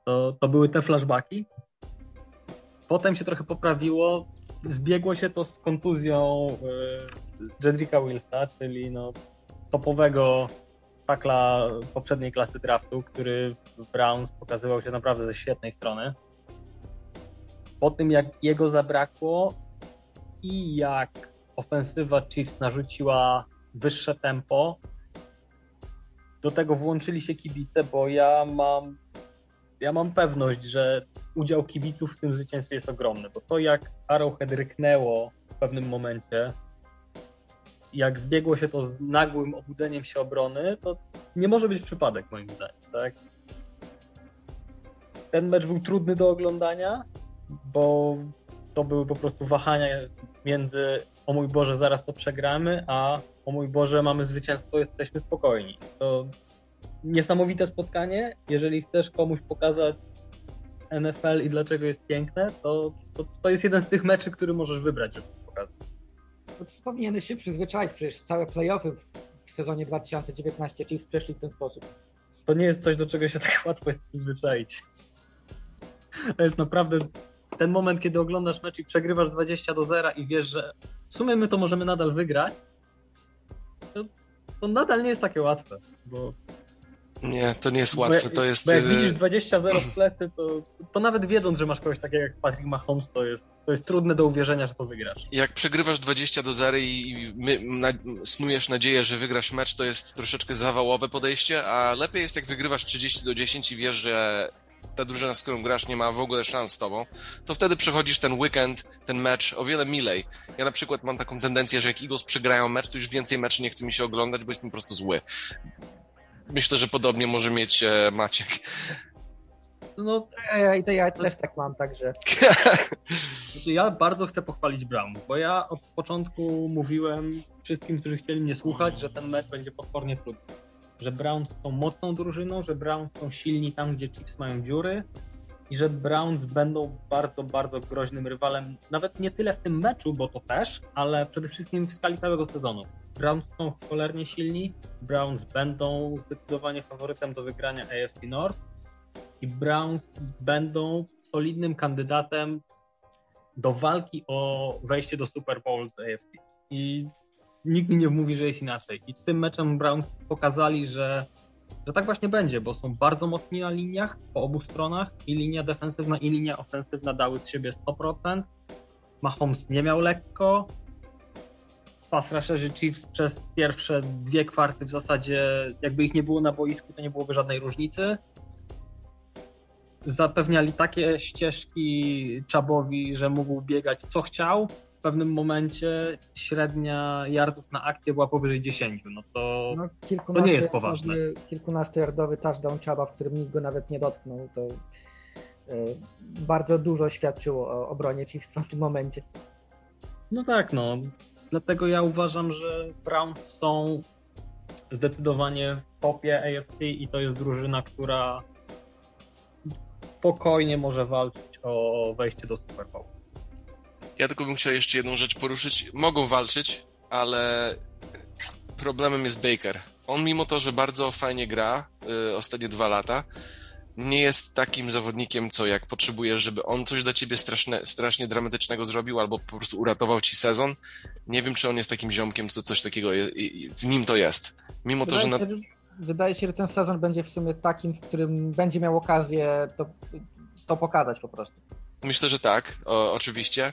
To, 0.04 0.32
to 0.32 0.48
były 0.48 0.68
te 0.68 0.82
flashbacki. 0.82 1.46
Potem 2.88 3.16
się 3.16 3.24
trochę 3.24 3.44
poprawiło, 3.44 4.26
zbiegło 4.62 5.14
się 5.14 5.30
to 5.30 5.44
z 5.44 5.58
kontuzją 5.58 6.46
y, 7.40 7.66
Jedricka 7.66 8.00
Willsa, 8.00 8.46
czyli 8.58 8.90
no, 8.90 9.12
topowego 9.70 10.46
takla 11.06 11.68
poprzedniej 11.94 12.32
klasy 12.32 12.58
draftu, 12.58 13.02
który 13.02 13.54
w 13.78 13.92
Browns 13.92 14.30
pokazywał 14.40 14.82
się 14.82 14.90
naprawdę 14.90 15.26
ze 15.26 15.34
świetnej 15.34 15.72
strony. 15.72 16.14
Po 17.80 17.90
tym 17.90 18.10
jak 18.10 18.26
jego 18.42 18.70
zabrakło 18.70 19.54
i 20.42 20.76
jak 20.76 21.28
ofensywa 21.56 22.22
Chiefs 22.28 22.60
narzuciła 22.60 23.44
wyższe 23.74 24.14
tempo, 24.14 24.78
do 26.42 26.50
tego 26.50 26.76
włączyli 26.76 27.20
się 27.20 27.34
kibice, 27.34 27.84
bo 27.92 28.08
ja 28.08 28.44
mam 28.44 28.98
ja 29.84 29.92
mam 29.92 30.12
pewność, 30.12 30.62
że 30.62 31.02
udział 31.34 31.64
kibiców 31.64 32.16
w 32.16 32.20
tym 32.20 32.34
zwycięstwie 32.34 32.74
jest 32.74 32.88
ogromny, 32.88 33.30
bo 33.34 33.40
to 33.40 33.58
jak 33.58 33.90
Arrowhead 34.08 34.52
ryknęło 34.52 35.30
w 35.50 35.54
pewnym 35.54 35.88
momencie, 35.88 36.52
jak 37.92 38.18
zbiegło 38.18 38.56
się 38.56 38.68
to 38.68 38.86
z 38.86 39.00
nagłym 39.00 39.54
obudzeniem 39.54 40.04
się 40.04 40.20
obrony, 40.20 40.76
to 40.76 40.96
nie 41.36 41.48
może 41.48 41.68
być 41.68 41.82
przypadek 41.82 42.30
moim 42.30 42.48
zdaniem, 42.50 42.76
tak? 42.92 43.14
Ten 45.30 45.48
mecz 45.48 45.66
był 45.66 45.80
trudny 45.80 46.14
do 46.14 46.30
oglądania, 46.30 47.04
bo 47.64 48.16
to 48.74 48.84
były 48.84 49.06
po 49.06 49.16
prostu 49.16 49.46
wahania 49.46 49.86
między 50.44 50.98
o 51.26 51.32
mój 51.32 51.48
Boże, 51.48 51.76
zaraz 51.76 52.04
to 52.04 52.12
przegramy, 52.12 52.84
a 52.86 53.20
o 53.46 53.52
mój 53.52 53.68
Boże, 53.68 54.02
mamy 54.02 54.24
zwycięstwo, 54.24 54.78
jesteśmy 54.78 55.20
spokojni. 55.20 55.78
To 55.98 56.26
niesamowite 57.04 57.66
spotkanie. 57.66 58.36
Jeżeli 58.48 58.82
chcesz 58.82 59.10
komuś 59.10 59.40
pokazać 59.40 59.96
NFL 60.90 61.42
i 61.44 61.48
dlaczego 61.48 61.86
jest 61.86 62.06
piękne, 62.06 62.52
to, 62.62 62.92
to, 63.14 63.24
to 63.42 63.50
jest 63.50 63.64
jeden 63.64 63.82
z 63.82 63.86
tych 63.86 64.04
meczy, 64.04 64.30
który 64.30 64.54
możesz 64.54 64.80
wybrać, 64.80 65.14
żeby 65.14 65.26
pokazać. 65.46 65.74
No 67.14 67.20
się 67.20 67.36
przyzwyczaić, 67.36 67.92
przecież 67.92 68.20
całe 68.20 68.46
playoffy 68.46 68.92
w, 68.92 69.12
w 69.44 69.50
sezonie 69.50 69.86
2019 69.86 70.84
Chiefs 70.84 71.04
przeszli 71.04 71.34
w 71.34 71.38
ten 71.40 71.50
sposób. 71.50 71.84
To 72.44 72.54
nie 72.54 72.64
jest 72.64 72.82
coś, 72.82 72.96
do 72.96 73.06
czego 73.06 73.28
się 73.28 73.40
tak 73.48 73.62
łatwo 73.66 73.90
jest 73.90 74.02
przyzwyczaić. 74.02 74.82
To 76.36 76.44
jest 76.44 76.58
naprawdę 76.58 76.98
ten 77.58 77.70
moment, 77.70 78.00
kiedy 78.00 78.20
oglądasz 78.20 78.62
mecz 78.62 78.78
i 78.78 78.84
przegrywasz 78.84 79.30
20 79.30 79.74
do 79.74 79.84
0 79.84 80.10
i 80.16 80.26
wiesz, 80.26 80.46
że 80.46 80.72
w 81.08 81.16
sumie 81.16 81.36
my 81.36 81.48
to 81.48 81.58
możemy 81.58 81.84
nadal 81.84 82.12
wygrać, 82.12 82.54
to, 83.94 84.04
to 84.60 84.68
nadal 84.68 85.02
nie 85.02 85.08
jest 85.08 85.20
takie 85.20 85.42
łatwe, 85.42 85.78
bo 86.06 86.32
Nie, 87.24 87.54
to 87.54 87.70
nie 87.70 87.80
jest 87.80 87.94
łatwe, 87.94 88.30
to 88.30 88.44
jest... 88.44 88.66
Bo 88.66 88.72
jak 88.72 88.84
e, 88.84 88.88
widzisz 88.88 89.12
20-0 89.12 89.80
w 89.80 89.94
plecy, 89.94 90.30
to, 90.36 90.62
to 90.92 91.00
nawet 91.00 91.26
wiedząc, 91.26 91.58
że 91.58 91.66
masz 91.66 91.80
kogoś 91.80 91.98
takiego 91.98 92.22
jak 92.22 92.36
Patrick 92.36 92.66
Mahomes, 92.66 93.08
to 93.14 93.24
jest, 93.24 93.44
to 93.66 93.72
jest 93.72 93.84
trudne 93.84 94.14
do 94.14 94.26
uwierzenia, 94.26 94.66
że 94.66 94.74
to 94.74 94.84
wygrasz. 94.84 95.26
Jak 95.32 95.52
przegrywasz 95.52 96.00
20 96.00 96.42
do 96.42 96.52
0 96.52 96.78
i 96.78 97.32
my, 97.36 97.60
na, 97.62 97.88
snujesz 98.24 98.68
nadzieję, 98.68 99.04
że 99.04 99.16
wygrasz 99.16 99.52
mecz, 99.52 99.74
to 99.74 99.84
jest 99.84 100.14
troszeczkę 100.14 100.54
zawałowe 100.54 101.08
podejście, 101.08 101.64
a 101.64 101.94
lepiej 101.94 102.22
jest 102.22 102.36
jak 102.36 102.46
wygrywasz 102.46 102.84
30 102.84 103.24
do 103.24 103.34
10 103.34 103.72
i 103.72 103.76
wiesz, 103.76 103.96
że 103.96 104.48
ta 104.96 105.04
drużyna, 105.04 105.34
z 105.34 105.42
którą 105.42 105.62
grasz, 105.62 105.88
nie 105.88 105.96
ma 105.96 106.12
w 106.12 106.20
ogóle 106.20 106.44
szans 106.44 106.72
z 106.72 106.78
tobą, 106.78 107.06
to 107.44 107.54
wtedy 107.54 107.76
przechodzisz 107.76 108.18
ten 108.18 108.32
weekend, 108.32 108.84
ten 109.04 109.18
mecz 109.18 109.54
o 109.58 109.64
wiele 109.64 109.86
milej. 109.86 110.26
Ja 110.58 110.64
na 110.64 110.72
przykład 110.72 111.04
mam 111.04 111.18
taką 111.18 111.40
tendencję, 111.40 111.80
że 111.80 111.88
jak 111.88 112.02
Eagles 112.02 112.22
przegrają 112.22 112.68
mecz, 112.68 112.88
to 112.88 112.98
już 112.98 113.08
więcej 113.08 113.38
meczy 113.38 113.62
nie 113.62 113.70
chce 113.70 113.86
mi 113.86 113.92
się 113.92 114.04
oglądać, 114.04 114.44
bo 114.44 114.50
jestem 114.50 114.70
po 114.70 114.72
prostu 114.72 114.94
zły. 114.94 115.20
Myślę, 116.50 116.78
że 116.78 116.88
podobnie 116.88 117.26
może 117.26 117.50
mieć 117.50 117.82
e, 117.82 118.10
Maciek. 118.12 118.48
No, 119.98 120.28
Ja, 120.52 120.58
ja, 120.58 120.92
ja 120.92 121.10
też 121.10 121.36
tak 121.36 121.56
mam, 121.56 121.74
także 121.74 122.12
Znaczy, 123.52 123.72
Ja 123.72 123.90
bardzo 123.90 124.26
chcę 124.26 124.42
pochwalić 124.42 124.84
Brown, 124.84 125.14
bo 125.28 125.36
ja 125.36 125.68
od 125.68 125.80
początku 125.80 126.68
mówiłem 126.68 127.42
wszystkim, 127.62 128.00
którzy 128.00 128.16
chcieli 128.16 128.40
mnie 128.40 128.54
słuchać, 128.54 128.98
że 128.98 129.10
ten 129.10 129.28
mecz 129.28 129.46
będzie 129.46 129.70
potwornie 129.70 130.16
trudny. 130.16 130.54
Że 131.00 131.12
Browns 131.12 131.48
są 131.62 131.70
mocną 131.70 132.14
drużyną, 132.14 132.62
że 132.62 132.74
Browns 132.74 133.12
są 133.20 133.30
silni 133.30 133.72
tam, 133.72 133.96
gdzie 133.96 134.08
Chiefs 134.08 134.38
mają 134.38 134.62
dziury 134.62 135.02
i 135.70 135.76
że 135.76 135.88
Browns 135.88 136.44
będą 136.44 136.98
bardzo, 137.10 137.42
bardzo 137.42 137.80
groźnym 137.80 138.26
rywalem. 138.26 138.76
Nawet 138.90 139.20
nie 139.20 139.30
tyle 139.30 139.52
w 139.52 139.58
tym 139.58 139.78
meczu, 139.80 140.14
bo 140.14 140.28
to 140.28 140.40
też, 140.40 140.80
ale 140.94 141.26
przede 141.26 141.48
wszystkim 141.48 141.86
w 141.86 141.92
skali 141.92 142.18
całego 142.18 142.46
sezonu. 142.46 142.82
Browns 143.14 143.44
są 143.58 143.72
cholernie 143.88 144.26
silni, 144.26 144.74
Browns 145.02 145.44
będą 145.44 146.16
zdecydowanie 146.26 146.82
faworytem 146.82 147.34
do 147.34 147.42
wygrania 147.42 147.82
AFC 147.82 148.26
North 148.26 148.58
i 149.40 149.46
Browns 149.46 150.02
będą 150.40 151.04
solidnym 151.32 151.74
kandydatem 151.74 152.60
do 153.56 153.72
walki 153.72 154.24
o 154.26 154.78
wejście 154.84 155.16
do 155.16 155.26
Super 155.26 155.62
Bowl 155.62 155.88
z 155.88 155.98
AFC. 155.98 156.30
I 156.70 157.08
nikt 157.64 157.90
mi 157.90 157.96
nie 157.96 158.08
mówi, 158.08 158.34
że 158.34 158.46
jest 158.46 158.62
inaczej. 158.62 159.00
I 159.06 159.14
tym 159.14 159.38
meczem 159.38 159.78
Browns 159.78 160.12
pokazali, 160.28 160.86
że, 160.86 161.26
że 161.86 161.92
tak 161.92 162.04
właśnie 162.04 162.28
będzie, 162.28 162.60
bo 162.60 162.74
są 162.74 162.94
bardzo 162.94 163.26
mocni 163.26 163.60
na 163.60 163.70
liniach 163.70 164.18
po 164.34 164.42
obu 164.42 164.60
stronach 164.60 165.10
i 165.26 165.34
linia 165.34 165.62
defensywna 165.62 166.18
i 166.18 166.30
linia 166.30 166.56
ofensywna 166.56 167.12
dały 167.12 167.38
z 167.38 167.48
siebie 167.48 167.70
100%. 167.86 168.42
Mahomes 169.22 169.70
nie 169.70 169.82
miał 169.82 170.00
lekko. 170.00 170.68
Pass 172.10 172.32
rusherzy 172.32 172.70
Chiefs 172.70 173.06
przez 173.06 173.48
pierwsze 173.56 174.00
dwie 174.00 174.44
kwarty 174.44 174.84
w 174.84 174.90
zasadzie, 174.90 175.68
jakby 175.82 176.04
ich 176.04 176.14
nie 176.14 176.22
było 176.22 176.40
na 176.40 176.52
boisku, 176.52 176.92
to 176.92 177.02
nie 177.02 177.10
byłoby 177.10 177.34
żadnej 177.34 177.60
różnicy 177.60 178.18
zapewniali 180.06 180.72
takie 180.72 181.18
ścieżki 181.18 182.44
Czabowi, 182.46 183.16
że 183.16 183.30
mógł 183.30 183.60
biegać 183.60 184.00
co 184.00 184.22
chciał. 184.22 184.68
W 185.04 185.06
pewnym 185.06 185.32
momencie 185.32 186.18
średnia 186.34 187.24
yardów 187.28 187.72
na 187.72 187.82
akcję 187.82 188.14
była 188.14 188.26
powyżej 188.26 188.60
10. 188.60 189.02
No 189.10 189.22
to 189.32 189.74
no, 189.76 189.88
To 190.34 190.40
nie 190.40 190.52
jest 190.52 190.68
poważne. 190.68 191.14
Kilkunastojardowy 191.46 192.36
touchdown 192.36 192.78
Czaba, 192.78 193.06
w 193.06 193.12
którym 193.14 193.38
nikt 193.38 193.52
go 193.52 193.60
nawet 193.60 193.90
nie 193.90 193.98
dotknął, 193.98 194.48
to 194.54 194.60
e, 194.60 194.68
bardzo 196.46 196.78
dużo 196.78 197.10
świadczyło 197.10 197.68
o 197.68 197.88
obronie 197.88 198.26
Chiefs 198.26 198.48
w 198.48 198.52
tamtym 198.52 198.78
momencie. 198.78 199.22
No 200.32 200.44
tak, 200.44 200.72
no. 200.72 200.96
Dlatego 201.50 201.86
ja 201.86 202.02
uważam, 202.02 202.52
że 202.52 202.86
Browns 203.04 203.46
są 203.46 204.02
zdecydowanie 204.92 205.76
w 205.76 206.00
topie 206.00 206.58
AFC 206.58 206.80
i 206.80 207.08
to 207.08 207.20
jest 207.20 207.36
drużyna, 207.36 207.82
która 207.82 208.42
spokojnie 210.18 210.78
może 210.78 211.06
walczyć 211.06 211.60
o 211.62 212.14
wejście 212.18 212.46
do 212.46 212.56
Super 212.56 212.86
Bowl. 212.86 213.13
Ja 214.18 214.28
tylko 214.28 214.44
bym 214.44 214.54
chciał 214.54 214.72
jeszcze 214.72 214.98
jedną 214.98 215.16
rzecz 215.16 215.34
poruszyć. 215.34 215.90
Mogą 215.92 216.26
walczyć, 216.26 216.82
ale 217.10 217.74
problemem 218.76 219.24
jest 219.24 219.40
Baker. 219.42 219.80
On 220.06 220.24
mimo 220.24 220.46
to, 220.46 220.60
że 220.60 220.72
bardzo 220.72 221.10
fajnie 221.10 221.46
gra 221.46 221.86
y, 222.32 222.36
ostatnie 222.36 222.68
dwa 222.68 222.88
lata, 222.88 223.24
nie 223.96 224.20
jest 224.22 224.54
takim 224.54 224.90
zawodnikiem, 224.90 225.50
co 225.50 225.66
jak 225.66 225.86
potrzebujesz, 225.86 226.42
żeby 226.42 226.62
on 226.62 226.86
coś 226.86 227.02
dla 227.02 227.12
ciebie 227.12 227.36
straszne, 227.36 227.80
strasznie 227.84 228.26
dramatycznego 228.28 228.86
zrobił, 228.86 229.20
albo 229.20 229.38
po 229.38 229.56
prostu 229.56 229.78
uratował 229.80 230.20
ci 230.20 230.36
sezon. 230.36 230.74
Nie 231.26 231.42
wiem, 231.42 231.54
czy 231.54 231.68
on 231.68 231.76
jest 231.76 231.90
takim 231.90 232.10
ziomkiem, 232.10 232.48
co 232.48 232.62
coś 232.62 232.82
takiego 232.82 233.12
je, 233.12 233.28
i- 233.28 233.62
i 233.62 233.70
w 233.70 233.82
nim 233.84 234.04
to 234.04 234.16
jest. 234.16 234.54
Mimo 234.84 235.06
to, 235.06 235.18
że 235.18 235.24
Wydaje, 235.28 235.46
się, 235.48 235.56
że, 235.56 235.62
wydaje 235.98 236.34
się, 236.34 236.46
że 236.46 236.52
ten 236.52 236.68
sezon 236.68 237.00
będzie 237.00 237.24
w 237.24 237.28
sumie 237.28 237.54
takim, 237.54 237.92
w 237.94 238.00
którym 238.00 238.52
będzie 238.52 238.80
miał 238.80 238.96
okazję 238.96 239.68
to, 239.76 239.86
to 240.66 240.76
pokazać 240.76 241.20
po 241.20 241.28
prostu. 241.28 241.54
Myślę, 242.02 242.28
że 242.28 242.38
tak, 242.38 242.78
o, 242.84 243.12
oczywiście. 243.12 243.72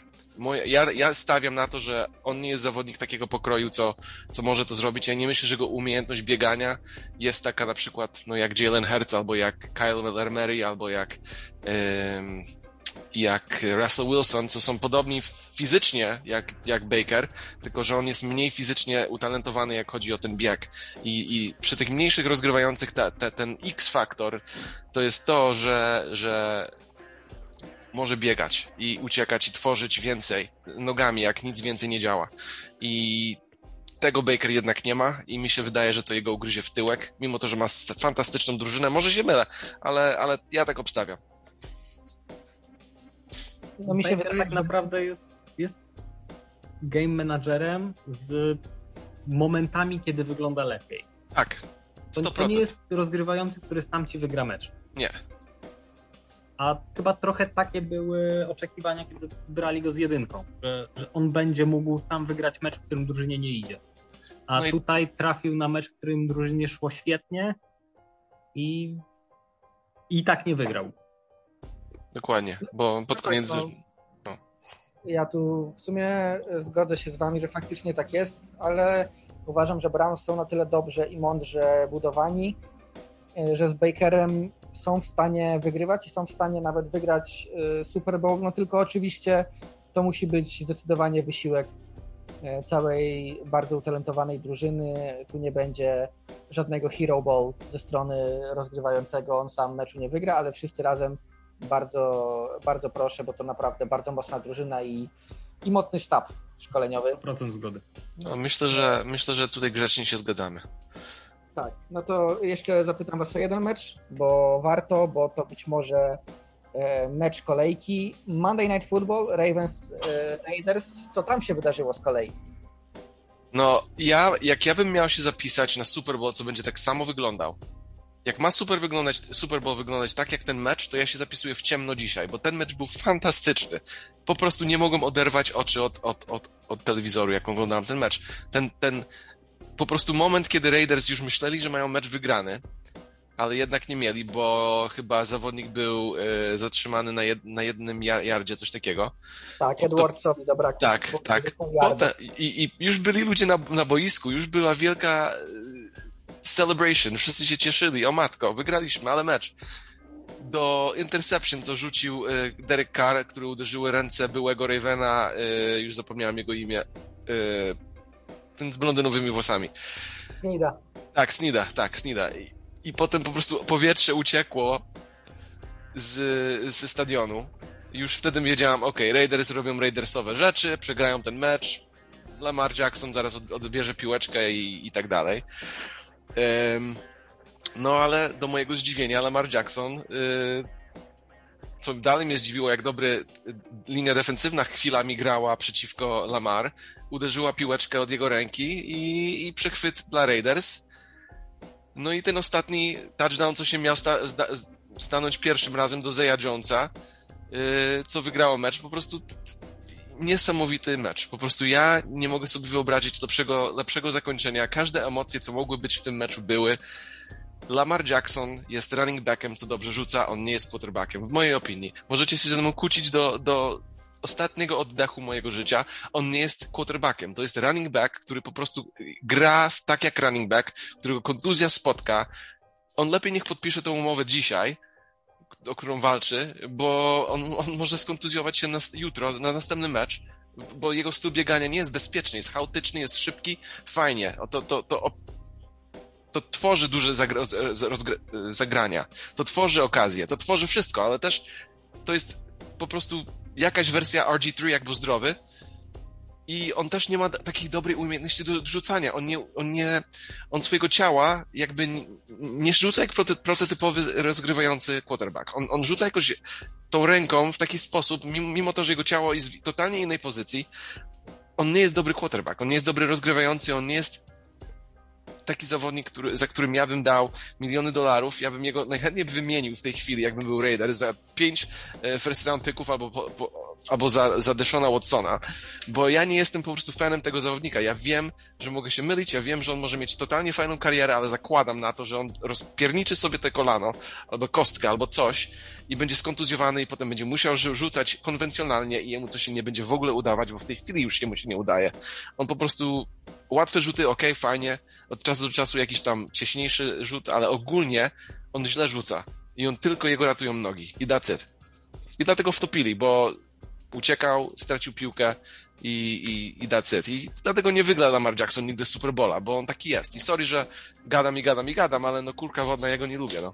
Ja, 0.66 0.92
ja 0.92 1.14
stawiam 1.14 1.56
na 1.56 1.68
to, 1.68 1.80
że 1.80 2.08
on 2.24 2.42
nie 2.42 2.50
jest 2.50 2.64
zawodnik 2.64 2.98
takiego 2.98 3.28
pokroju, 3.28 3.70
co, 3.70 3.96
co 4.32 4.42
może 4.42 4.66
to 4.66 4.76
zrobić. 4.76 5.08
Ja 5.08 5.14
nie 5.14 5.28
myślę, 5.28 5.48
że 5.48 5.54
jego 5.54 5.68
umiejętność 5.68 6.22
biegania 6.22 6.78
jest 7.20 7.44
taka 7.44 7.66
na 7.66 7.74
przykład 7.74 8.24
no, 8.28 8.36
jak 8.36 8.60
Jalen 8.60 8.86
Hurts, 8.86 9.14
albo 9.14 9.36
jak 9.36 9.74
Kyle 9.74 10.30
Murray, 10.32 10.64
albo 10.64 10.90
jak, 10.90 11.18
jak 13.16 13.66
Russell 13.76 14.06
Wilson, 14.06 14.50
co 14.50 14.62
są 14.62 14.80
podobni 14.80 15.22
fizycznie 15.54 16.22
jak, 16.26 16.54
jak 16.66 16.86
Baker, 16.86 17.28
tylko 17.62 17.84
że 17.84 17.98
on 17.98 18.08
jest 18.08 18.24
mniej 18.24 18.50
fizycznie 18.50 19.06
utalentowany, 19.10 19.76
jak 19.76 19.92
chodzi 19.92 20.14
o 20.14 20.18
ten 20.18 20.38
bieg. 20.38 20.70
I, 21.04 21.36
i 21.38 21.54
przy 21.62 21.78
tych 21.78 21.90
mniejszych 21.90 22.26
rozgrywających 22.26 22.92
ta, 22.92 23.12
ta, 23.12 23.32
ten 23.32 23.58
X-faktor 23.64 24.42
to 24.94 25.02
jest 25.02 25.26
to, 25.26 25.54
że, 25.54 26.08
że 26.12 26.72
może 27.94 28.18
biegać 28.18 28.68
i 28.78 29.00
uciekać 29.02 29.48
i 29.48 29.52
tworzyć 29.52 30.00
więcej 30.00 30.50
nogami, 30.78 31.22
jak 31.22 31.44
nic 31.44 31.62
więcej 31.62 31.90
nie 31.90 32.00
działa. 32.00 32.28
I 32.82 33.38
tego 34.00 34.24
Baker 34.24 34.52
jednak 34.52 34.86
nie 34.86 34.96
ma 34.96 35.22
i 35.28 35.40
mi 35.40 35.50
się 35.50 35.64
wydaje, 35.64 35.94
że 35.94 36.04
to 36.04 36.14
jego 36.14 36.34
ugryzie 36.34 36.62
w 36.62 36.72
tyłek, 36.72 37.14
mimo 37.20 37.40
to, 37.40 37.48
że 37.48 37.56
ma 37.56 37.66
fantastyczną 38.00 38.58
drużynę. 38.58 38.90
Może 38.90 39.12
się 39.12 39.24
mylę, 39.24 39.46
ale, 39.82 40.18
ale 40.18 40.38
ja 40.52 40.66
tak 40.66 40.80
obstawiam. 40.80 41.18
No 43.80 43.94
mi 43.94 44.04
się 44.04 44.10
Baker 44.18 44.32
wydaje, 44.32 44.44
tak 44.50 44.52
naprawdę 44.54 45.06
jest, 45.06 45.24
jest 45.58 45.76
game 46.84 47.08
managerem 47.08 47.94
z 48.08 48.60
momentami, 49.28 50.00
kiedy 50.00 50.24
wygląda 50.24 50.64
lepiej. 50.64 51.06
Tak, 51.36 51.62
To, 52.14 52.22
100%. 52.22 52.32
to 52.34 52.48
nie 52.48 52.60
jest 52.60 52.78
rozgrywający, 52.90 53.60
który 53.62 53.82
sam 53.82 54.08
ci 54.08 54.18
wygra 54.20 54.46
mecz. 54.46 54.72
Nie. 54.96 55.10
A 56.62 56.78
chyba 56.98 57.14
trochę 57.14 57.48
takie 57.48 57.82
były 57.82 58.48
oczekiwania, 58.50 59.06
kiedy 59.06 59.28
brali 59.50 59.82
go 59.82 59.92
z 59.92 59.96
jedynką, 59.96 60.44
że, 60.64 60.88
że 60.96 61.14
on 61.14 61.32
będzie 61.32 61.66
mógł 61.66 61.98
sam 61.98 62.26
wygrać 62.26 62.62
mecz, 62.62 62.80
w 62.80 62.82
którym 62.82 63.06
drużynie 63.06 63.38
nie 63.40 63.50
idzie. 63.50 63.80
A 64.48 64.60
No 64.60 64.66
i- 64.66 64.72
tutaj 64.72 65.08
trafił 65.08 65.56
na 65.56 65.68
mecz, 65.68 65.92
w 65.92 65.98
którym 65.98 66.28
drużynie 66.28 66.68
szło 66.68 66.90
świetnie 66.90 67.56
i, 68.56 68.98
i 70.10 70.24
tak 70.24 70.46
nie 70.46 70.56
wygrał. 70.56 70.92
Dokładnie, 72.14 72.58
bo 72.74 73.04
pod 73.08 73.18
tak, 73.18 73.26
koniec... 73.26 73.56
no. 73.56 74.38
ja 75.06 75.26
tu 75.26 75.74
w 75.78 75.82
sumie 75.82 76.40
zgodzę 76.58 76.98
się 76.98 77.12
z 77.12 77.16
wami, 77.16 77.42
że 77.42 77.48
faktycznie 77.48 77.94
tak 77.94 78.14
jest, 78.14 78.54
ale 78.60 79.10
uważam, 79.46 79.80
że 79.80 79.90
Browns 79.90 80.24
są 80.24 80.36
na 80.36 80.46
tyle 80.46 80.66
dobrze 80.66 81.08
i 81.08 81.20
mądrze 81.20 81.88
budowani, 81.92 82.56
e, 83.38 83.56
że 83.56 83.70
z 83.70 83.74
Bakerem 83.74 84.52
są 84.74 85.02
w 85.02 85.06
stanie 85.06 85.60
wygrywać 85.60 86.08
i 86.08 86.10
są 86.10 86.26
w 86.26 86.32
stanie 86.32 86.62
nawet 86.62 86.90
wygrać 86.90 87.48
e, 87.80 87.84
Super 87.84 88.20
Bowl, 88.20 88.42
no 88.42 88.52
tylko 88.52 88.80
oczywiście 88.80 89.46
to 89.94 90.04
musi 90.04 90.28
być 90.28 90.64
zdecydowanie 90.64 91.24
wysiłek 91.24 91.68
e, 92.44 92.64
całej 92.64 93.38
bardzo 93.46 93.78
utalentowanej 93.78 94.40
drużyny. 94.40 95.16
Tu 95.32 95.38
nie 95.38 95.52
będzie 95.52 96.08
żadnego 96.50 96.90
hero 96.90 97.22
ball 97.22 97.54
ze 97.72 97.80
strony 97.80 98.42
rozgrywającego, 98.54 99.40
on 99.40 99.50
sam 99.50 99.76
meczu 99.76 100.00
nie 100.00 100.10
wygra, 100.10 100.36
ale 100.36 100.52
wszyscy 100.52 100.84
razem 100.84 101.18
bardzo, 101.62 102.50
bardzo 102.66 102.90
proszę, 102.90 103.24
bo 103.24 103.34
to 103.34 103.44
naprawdę 103.44 103.86
bardzo 103.86 104.12
mocna 104.12 104.40
drużyna 104.40 104.84
i, 104.84 105.10
i 105.66 105.72
mocny 105.72 106.00
sztab 106.00 106.34
szkoleniowy. 106.58 107.18
Procent 107.18 107.54
zgody. 107.54 107.82
No, 108.18 108.36
myślę, 108.36 108.68
że, 108.68 109.04
myślę, 109.06 109.36
że 109.36 109.48
tutaj 109.48 109.72
grzecznie 109.72 110.06
się 110.06 110.18
zgadzamy. 110.18 110.62
Tak, 111.56 111.74
no 111.92 112.02
to 112.02 112.44
jeszcze 112.44 112.86
zapytam 112.86 113.20
Was 113.20 113.36
o 113.36 113.40
jeden 113.40 113.64
mecz, 113.64 113.96
bo 114.12 114.60
warto, 114.62 115.08
bo 115.08 115.30
to 115.30 115.46
być 115.46 115.68
może 115.68 116.18
e, 116.74 117.10
mecz 117.10 117.42
kolejki. 117.42 118.16
Monday 118.28 118.70
Night 118.70 118.90
Football, 118.90 119.28
Ravens, 119.30 119.88
e, 120.08 120.38
Raiders. 120.38 120.88
Co 121.14 121.24
tam 121.24 121.42
się 121.42 121.56
wydarzyło 121.56 121.94
z 121.94 122.00
kolei? 122.00 122.32
No, 123.54 123.84
ja, 123.98 124.32
jak 124.42 124.66
ja 124.66 124.76
bym 124.76 124.92
miał 124.92 125.10
się 125.10 125.22
zapisać 125.22 125.78
na 125.78 125.84
Super 125.84 126.18
Bowl, 126.18 126.34
co 126.34 126.44
będzie 126.44 126.64
tak 126.64 126.80
samo 126.80 127.06
wyglądał, 127.06 127.56
jak 128.26 128.40
ma 128.40 128.52
Super, 128.52 128.80
wyglądać, 128.80 129.22
Super 129.32 129.62
Bowl 129.62 129.76
wyglądać 129.76 130.14
tak 130.14 130.32
jak 130.32 130.44
ten 130.44 130.58
mecz, 130.58 130.88
to 130.88 130.98
ja 130.98 131.06
się 131.06 131.18
zapisuję 131.18 131.56
w 131.56 131.62
ciemno 131.62 131.96
dzisiaj, 131.96 132.28
bo 132.28 132.40
ten 132.40 132.56
mecz 132.56 132.76
był 132.76 132.86
fantastyczny. 132.86 133.80
Po 134.26 134.36
prostu 134.36 134.66
nie 134.66 134.78
mogłem 134.78 135.04
oderwać 135.04 135.52
oczy 135.52 135.84
od, 135.84 136.00
od, 136.02 136.26
od, 136.30 136.50
od 136.68 136.84
telewizoru, 136.84 137.32
jak 137.32 137.50
oglądałem 137.50 137.86
ten 137.86 137.98
mecz. 137.98 138.22
Ten, 138.52 138.70
ten 138.80 139.04
po 139.82 139.86
prostu 139.86 140.14
moment, 140.14 140.50
kiedy 140.50 140.72
Raiders 140.72 141.10
już 141.10 141.22
myśleli, 141.22 141.62
że 141.62 141.70
mają 141.70 141.88
mecz 141.88 142.10
wygrany, 142.10 142.62
ale 143.38 143.56
jednak 143.56 143.90
nie 143.90 143.96
mieli, 143.96 144.26
bo 144.26 144.88
chyba 144.96 145.26
zawodnik 145.26 145.68
był 145.68 146.16
y, 146.54 146.58
zatrzymany 146.58 147.12
na, 147.12 147.24
jed, 147.24 147.40
na 147.46 147.64
jednym 147.64 148.04
jardzie, 148.04 148.56
coś 148.56 148.72
takiego. 148.72 149.12
Tak, 149.60 149.84
Edwardsowi 149.84 150.46
dobra. 150.46 150.74
Tak, 150.74 151.12
tak. 151.24 151.52
Potem, 151.80 152.10
i, 152.20 152.64
I 152.64 152.72
już 152.86 152.98
byli 152.98 153.22
ludzie 153.22 153.46
na, 153.46 153.60
na 153.70 153.86
boisku, 153.86 154.32
już 154.32 154.48
była 154.48 154.76
wielka 154.76 155.34
celebration, 156.40 157.18
wszyscy 157.18 157.46
się 157.46 157.58
cieszyli, 157.58 158.06
o 158.06 158.12
matko, 158.12 158.54
wygraliśmy, 158.54 159.12
ale 159.12 159.24
mecz. 159.24 159.56
Do 160.42 160.94
interception, 160.98 161.62
co 161.62 161.76
rzucił 161.76 162.26
y, 162.28 162.56
Derek 162.60 162.98
Carr, 162.98 163.28
który 163.28 163.48
uderzyły 163.48 163.92
ręce 163.92 164.30
byłego 164.30 164.68
Ravena, 164.68 165.32
y, 165.76 165.82
już 165.82 165.96
zapomniałem 165.96 166.38
jego 166.38 166.54
imię, 166.54 166.84
ten 168.62 168.72
z 168.72 168.78
blondynowymi 168.78 169.32
włosami. 169.32 169.70
Snida. 170.40 170.78
Tak, 171.14 171.34
Snida, 171.34 171.66
tak, 171.76 171.98
Snida. 171.98 172.30
I, 172.30 172.52
I, 172.84 172.94
potem 172.94 173.24
po 173.24 173.32
prostu 173.32 173.64
powietrze 173.64 174.14
uciekło 174.14 174.82
z, 175.96 176.76
ze 176.76 176.88
stadionu. 176.88 177.46
Już 177.94 178.16
wtedy 178.16 178.42
wiedziałam, 178.42 178.84
ok, 178.84 179.00
Raiders 179.14 179.52
robią 179.52 179.80
Raidersowe 179.80 180.36
rzeczy, 180.36 180.78
przegrają 180.78 181.22
ten 181.22 181.36
mecz, 181.36 181.86
Lamar 182.40 182.80
Jackson 182.80 183.14
zaraz 183.14 183.36
odbierze 183.36 183.94
piłeczkę 183.94 184.52
i, 184.52 184.88
i 184.88 184.92
tak 184.92 185.08
dalej. 185.08 185.44
No 187.76 187.98
ale 187.98 188.30
do 188.34 188.48
mojego 188.48 188.76
zdziwienia 188.76 189.22
Lamar 189.22 189.54
Jackson, 189.54 189.94
y, 189.94 190.04
co 191.82 191.94
dalej 191.94 192.26
mnie 192.26 192.38
zdziwiło, 192.38 192.70
jak 192.70 192.82
dobry 192.82 193.26
y, 193.48 193.54
linia 193.88 194.14
defensywna 194.14 194.64
chwilami 194.64 195.18
grała 195.18 195.58
przeciwko 195.58 196.26
Lamar, 196.30 196.72
uderzyła 197.10 197.54
piłeczkę 197.54 198.02
od 198.02 198.12
jego 198.12 198.30
ręki 198.30 198.92
i, 198.92 199.48
i 199.48 199.54
przechwyt 199.54 200.04
dla 200.10 200.26
Raiders. 200.26 200.88
No 201.96 202.14
i 202.14 202.24
ten 202.24 202.38
ostatni 202.38 202.98
touchdown, 203.18 203.56
co 203.56 203.66
się 203.66 203.78
miał 203.78 203.96
sta, 203.96 204.18
stanąć 205.00 205.38
pierwszym 205.38 205.76
razem 205.76 206.02
do 206.02 206.12
Zeja 206.12 206.38
Jonesa, 206.44 206.90
y, 208.00 208.04
co 208.08 208.22
wygrało 208.22 208.58
mecz, 208.58 208.80
po 208.82 208.90
prostu 208.90 209.22
niesamowity 210.20 210.98
mecz. 210.98 211.28
Po 211.28 211.38
prostu 211.38 211.66
ja 211.66 212.02
nie 212.08 212.30
mogę 212.30 212.48
sobie 212.48 212.68
wyobrazić 212.68 213.22
lepszego, 213.22 213.74
lepszego 213.78 214.12
zakończenia. 214.12 214.68
Każde 214.68 215.08
emocje, 215.08 215.40
co 215.40 215.52
mogły 215.52 215.78
być 215.78 215.98
w 215.98 216.02
tym 216.02 216.18
meczu, 216.18 216.42
były. 216.42 216.78
Lamar 217.70 218.10
Jackson 218.10 218.64
jest 218.70 218.94
running 218.94 219.22
backiem, 219.22 219.56
co 219.56 219.66
dobrze 219.66 219.92
rzuca, 219.92 220.28
on 220.28 220.44
nie 220.44 220.52
jest 220.52 220.70
quarterbackiem, 220.70 221.28
w 221.28 221.32
mojej 221.32 221.54
opinii. 221.54 221.94
Możecie 222.10 222.38
się 222.38 222.50
ze 222.50 222.58
mną 222.58 222.74
kłócić 222.74 223.10
do, 223.10 223.40
do 223.40 223.82
ostatniego 224.22 224.80
oddechu 224.80 225.22
mojego 225.22 225.52
życia. 225.52 225.86
On 226.14 226.32
nie 226.32 226.40
jest 226.40 226.70
quarterbackiem, 226.72 227.36
to 227.36 227.42
jest 227.42 227.58
running 227.58 227.90
back, 227.90 228.20
który 228.20 228.42
po 228.42 228.52
prostu 228.52 228.92
gra 229.24 229.72
tak 229.86 230.04
jak 230.04 230.20
running 230.20 230.50
back, 230.50 230.72
którego 231.00 231.22
kontuzja 231.22 231.70
spotka. 231.70 232.26
On 232.96 233.10
lepiej 233.10 233.32
niech 233.32 233.46
podpisze 233.46 233.82
tę 233.82 233.92
umowę 233.92 234.26
dzisiaj, 234.26 234.78
o 235.66 235.76
którą 235.76 236.00
walczy, 236.00 236.68
bo 236.70 237.28
on, 237.30 237.54
on 237.58 237.78
może 237.78 237.98
skontuzjować 237.98 238.58
się 238.58 238.68
na, 238.68 238.80
jutro, 238.94 239.40
na 239.40 239.54
następny 239.54 239.88
mecz, 239.88 240.22
bo 240.76 240.94
jego 240.94 241.12
styl 241.12 241.32
biegania 241.32 241.68
nie 241.68 241.78
jest 241.78 241.92
bezpieczny, 241.92 242.38
jest 242.38 242.54
chaotyczny, 242.54 243.00
jest 243.00 243.18
szybki, 243.18 243.58
fajnie. 243.86 244.38
To, 244.50 244.62
to, 244.62 244.84
to, 244.84 245.12
to 246.32 246.42
tworzy 246.42 246.90
duże 246.90 247.16
zagra, 247.16 247.42
zagrania, 248.52 249.06
to 249.36 249.44
tworzy 249.44 249.84
okazję, 249.84 250.28
to 250.28 250.38
tworzy 250.38 250.68
wszystko, 250.68 251.06
ale 251.06 251.20
też 251.20 251.44
to 252.06 252.14
jest 252.14 252.38
po 252.78 252.88
prostu 252.88 253.26
jakaś 253.56 253.92
wersja 253.92 254.26
RG3, 254.26 254.68
jak 254.68 254.84
był 254.84 254.94
zdrowy, 254.94 255.36
i 256.48 256.74
on 256.74 256.90
też 256.90 257.10
nie 257.10 257.18
ma 257.18 257.30
takiej 257.30 257.70
dobrej 257.70 257.96
umiejętności 257.96 258.44
do 258.44 258.66
rzucania. 258.66 259.14
On, 259.14 259.26
nie, 259.26 259.56
on, 259.56 259.74
nie, 259.74 260.04
on 260.52 260.64
swojego 260.64 260.90
ciała 260.90 261.46
jakby 261.54 261.88
nie, 261.88 262.06
nie 262.40 262.74
rzuca 262.74 263.02
jak 263.02 263.14
prototypowy 263.44 264.22
rozgrywający 264.22 265.02
quarterback. 265.02 265.58
On, 265.58 265.68
on 265.70 265.86
rzuca 265.86 266.06
jakoś 266.06 266.34
tą 266.90 267.06
ręką 267.06 267.52
w 267.52 267.58
taki 267.58 267.80
sposób, 267.80 268.26
mimo 268.26 268.74
to, 268.74 268.84
że 268.84 268.92
jego 268.92 269.04
ciało 269.04 269.34
jest 269.34 269.50
w 269.50 269.62
totalnie 269.62 270.00
innej 270.00 270.20
pozycji, 270.20 270.70
on 271.58 271.74
nie 271.74 271.82
jest 271.82 271.94
dobry 271.94 272.14
quarterback, 272.14 272.62
on 272.62 272.68
nie 272.68 272.74
jest 272.74 272.86
dobry 272.86 273.08
rozgrywający, 273.08 273.76
on 273.76 273.88
nie 273.88 273.96
jest 273.96 274.26
taki 275.46 275.66
zawodnik, 275.66 276.10
który, 276.10 276.38
za 276.38 276.48
którym 276.48 276.76
ja 276.76 276.88
bym 276.88 277.04
dał 277.04 277.30
miliony 277.60 277.92
dolarów, 277.92 278.42
ja 278.42 278.52
bym 278.52 278.66
jego 278.66 278.86
najchętniej 278.86 279.26
wymienił 279.26 279.76
w 279.76 279.82
tej 279.82 279.94
chwili, 279.94 280.24
jakbym 280.24 280.46
był 280.46 280.62
Raider, 280.62 280.94
za 280.94 281.14
pięć 281.36 281.68
e, 282.02 282.20
first 282.20 282.46
round 282.46 282.64
picków 282.64 282.90
albo 282.90 283.12
po, 283.12 283.30
po, 283.30 283.61
albo 283.88 284.10
za, 284.10 284.42
za 284.42 284.54
Deshona 284.54 284.90
Watsona, 284.90 285.40
bo 285.88 286.10
ja 286.10 286.26
nie 286.26 286.36
jestem 286.36 286.64
po 286.64 286.74
prostu 286.74 286.92
fanem 286.92 287.22
tego 287.22 287.42
zawodnika. 287.42 287.82
Ja 287.82 287.96
wiem, 287.96 288.32
że 288.60 288.72
mogę 288.72 288.92
się 288.92 289.04
mylić, 289.04 289.34
ja 289.34 289.42
wiem, 289.42 289.64
że 289.64 289.74
on 289.74 289.80
może 289.80 289.98
mieć 289.98 290.16
totalnie 290.16 290.54
fajną 290.54 290.78
karierę, 290.78 291.16
ale 291.16 291.30
zakładam 291.30 291.80
na 291.80 291.94
to, 291.94 292.06
że 292.06 292.20
on 292.20 292.28
rozpierniczy 292.42 293.16
sobie 293.16 293.40
te 293.40 293.52
kolano, 293.52 293.94
albo 294.28 294.48
kostkę, 294.48 294.90
albo 294.90 295.08
coś 295.08 295.52
i 295.90 295.96
będzie 295.96 296.16
skontuzjowany 296.16 296.82
i 296.82 296.88
potem 296.88 297.10
będzie 297.10 297.26
musiał 297.26 297.58
rzucać 297.58 298.16
konwencjonalnie 298.16 299.02
i 299.02 299.10
jemu 299.10 299.28
to 299.28 299.38
się 299.38 299.54
nie 299.54 299.64
będzie 299.64 299.84
w 299.84 299.94
ogóle 299.94 300.14
udawać, 300.14 300.52
bo 300.52 300.60
w 300.60 300.66
tej 300.66 300.76
chwili 300.76 301.02
już 301.02 301.22
mu 301.22 301.36
się 301.36 301.50
nie 301.50 301.58
udaje. 301.58 301.92
On 302.38 302.48
po 302.48 302.56
prostu 302.56 303.08
łatwe 303.50 303.82
rzuty, 303.82 304.10
ok, 304.10 304.22
fajnie, 304.36 304.80
od 305.10 305.24
czasu 305.24 305.44
do 305.44 305.50
czasu 305.50 305.78
jakiś 305.78 306.02
tam 306.02 306.28
cieśniejszy 306.34 307.06
rzut, 307.06 307.30
ale 307.30 307.50
ogólnie 307.50 308.12
on 308.54 308.66
źle 308.66 308.88
rzuca 308.88 309.24
i 309.58 309.68
on 309.68 309.78
tylko 309.78 310.08
jego 310.08 310.26
ratują 310.26 310.54
nogi 310.54 310.94
i 311.00 311.08
that's 311.08 311.34
it. 311.34 311.50
I 312.20 312.26
dlatego 312.26 312.52
wtopili, 312.52 312.96
bo 312.96 313.34
uciekał, 313.94 314.52
stracił 314.58 314.94
piłkę 314.94 315.36
i, 315.84 315.90
i, 315.90 316.64
i 316.64 316.68
that's 316.68 317.00
it. 317.00 317.10
I 317.10 317.30
dlatego 317.44 317.72
nie 317.72 317.84
wygra 317.84 318.10
Lamar 318.10 318.40
Jackson 318.40 318.66
nigdy 318.66 318.86
Super 318.86 319.14
Bowla, 319.14 319.42
bo 319.42 319.58
on 319.58 319.66
taki 319.66 319.90
jest. 319.90 320.16
I 320.16 320.20
sorry, 320.20 320.46
że 320.46 320.66
gadam 321.08 321.38
i 321.38 321.42
gadam 321.42 321.70
i 321.70 321.74
gadam, 321.74 322.06
ale 322.06 322.22
no 322.22 322.34
kurka 322.34 322.66
wodna, 322.66 322.90
ja 322.90 322.98
go 322.98 323.06
nie 323.06 323.18
lubię, 323.18 323.42
no. 323.42 323.54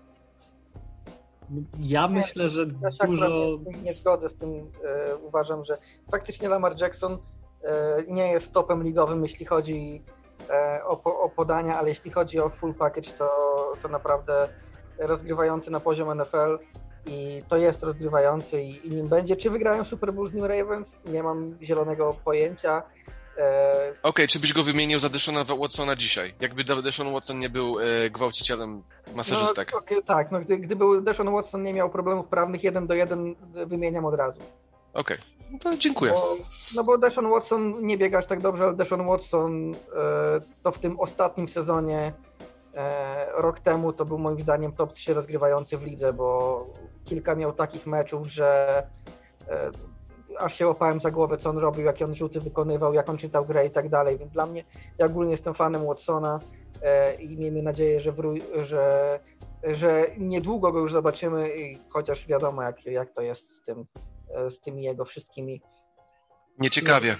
Ja 1.79 2.07
myślę, 2.07 2.49
że 2.49 2.65
ja 2.81 3.07
dużo... 3.07 3.27
Nie, 3.65 3.81
nie 3.81 3.93
zgodzę 3.93 4.29
z 4.29 4.35
tym. 4.35 4.71
E, 4.83 5.15
uważam, 5.15 5.63
że 5.63 5.77
faktycznie 6.11 6.49
Lamar 6.49 6.81
Jackson 6.81 7.17
e, 7.63 8.03
nie 8.07 8.31
jest 8.31 8.51
topem 8.51 8.83
ligowym, 8.83 9.23
jeśli 9.23 9.45
chodzi 9.45 10.03
e, 10.49 10.81
o, 10.85 11.03
o, 11.03 11.29
podania, 11.29 11.77
ale 11.77 11.89
jeśli 11.89 12.11
chodzi 12.11 12.39
o 12.39 12.49
full 12.49 12.73
package, 12.73 13.11
to, 13.11 13.27
to 13.81 13.87
naprawdę 13.87 14.49
rozgrywający 14.99 15.71
na 15.71 15.79
poziom 15.79 16.21
NFL 16.21 16.57
i 17.07 17.43
to 17.47 17.57
jest 17.57 17.83
rozgrywający 17.83 18.61
i, 18.61 18.87
i 18.87 18.89
nim 18.89 19.07
będzie. 19.07 19.35
Czy 19.35 19.49
wygrają 19.49 19.85
Super 19.85 20.13
Bowl 20.13 20.27
z 20.27 20.33
nim 20.33 20.45
Ravens? 20.45 21.01
Nie 21.05 21.23
mam 21.23 21.57
zielonego 21.61 22.09
pojęcia. 22.25 22.83
E... 23.37 23.89
Okej, 23.89 23.99
okay, 24.03 24.27
czy 24.27 24.39
byś 24.39 24.53
go 24.53 24.63
wymienił 24.63 24.99
za 24.99 25.09
Deshona 25.09 25.43
Watsona 25.43 25.95
dzisiaj? 25.95 26.33
Jakby 26.39 26.63
Deshaun 26.63 27.13
Watson 27.13 27.39
nie 27.39 27.49
był 27.49 27.79
e, 27.79 28.09
gwałcicielem 28.09 28.83
masażystek. 29.15 29.69
No, 29.73 29.79
okay, 29.79 30.03
tak, 30.03 30.31
no, 30.31 30.39
gdy, 30.39 30.57
gdyby 30.57 31.01
Deshaun 31.01 31.31
Watson 31.31 31.63
nie 31.63 31.73
miał 31.73 31.89
problemów 31.89 32.27
prawnych, 32.27 32.63
jeden 32.63 32.87
do 32.87 32.93
jeden 32.93 33.35
wymieniam 33.65 34.05
od 34.05 34.15
razu. 34.15 34.39
Okej, 34.93 35.17
okay. 35.17 35.51
no 35.51 35.59
to 35.59 35.77
dziękuję. 35.77 36.11
Bo, 36.11 36.37
no 36.75 36.83
bo 36.83 36.97
Deshaun 36.97 37.29
Watson 37.29 37.85
nie 37.85 37.97
biega 37.97 38.17
aż 38.17 38.25
tak 38.25 38.41
dobrze, 38.41 38.63
ale 38.63 38.73
Deshaun 38.73 39.07
Watson 39.07 39.75
e, 39.75 39.75
to 40.63 40.71
w 40.71 40.79
tym 40.79 40.99
ostatnim 40.99 41.49
sezonie 41.49 42.13
e, 42.75 43.25
rok 43.41 43.59
temu 43.59 43.93
to 43.93 44.05
był 44.05 44.17
moim 44.17 44.41
zdaniem 44.41 44.71
top 44.71 44.93
3 44.93 45.13
rozgrywający 45.13 45.77
w 45.77 45.83
lidze, 45.83 46.13
bo 46.13 46.65
kilka 47.07 47.35
miał 47.35 47.53
takich 47.53 47.87
meczów, 47.87 48.27
że 48.27 48.83
e, 49.49 49.71
aż 50.39 50.55
się 50.55 50.67
łapałem 50.67 50.99
za 50.99 51.11
głowę, 51.11 51.37
co 51.37 51.49
on 51.49 51.57
robił, 51.57 51.85
jakie 51.85 52.05
on 52.05 52.15
rzuty 52.15 52.41
wykonywał, 52.41 52.93
jak 52.93 53.09
on 53.09 53.17
czytał 53.17 53.45
grę 53.45 53.65
i 53.65 53.69
tak 53.69 53.89
dalej, 53.89 54.17
więc 54.17 54.31
dla 54.31 54.45
mnie, 54.45 54.63
ja 54.97 55.05
ogólnie 55.05 55.31
jestem 55.31 55.53
fanem 55.53 55.87
Watsona 55.87 56.39
e, 56.81 57.13
i 57.15 57.37
miejmy 57.37 57.61
nadzieję, 57.61 57.99
że, 57.99 58.13
że, 58.63 59.19
że 59.63 60.05
niedługo 60.17 60.71
go 60.71 60.79
już 60.79 60.91
zobaczymy, 60.91 61.49
chociaż 61.89 62.27
wiadomo, 62.27 62.63
jak, 62.63 62.85
jak 62.85 63.13
to 63.13 63.21
jest 63.21 63.55
z 63.55 63.61
tym, 63.61 63.85
e, 64.29 64.49
z 64.49 64.61
tymi 64.61 64.83
jego 64.83 65.05
wszystkimi 65.05 65.61
Nieciekawie 66.59 67.15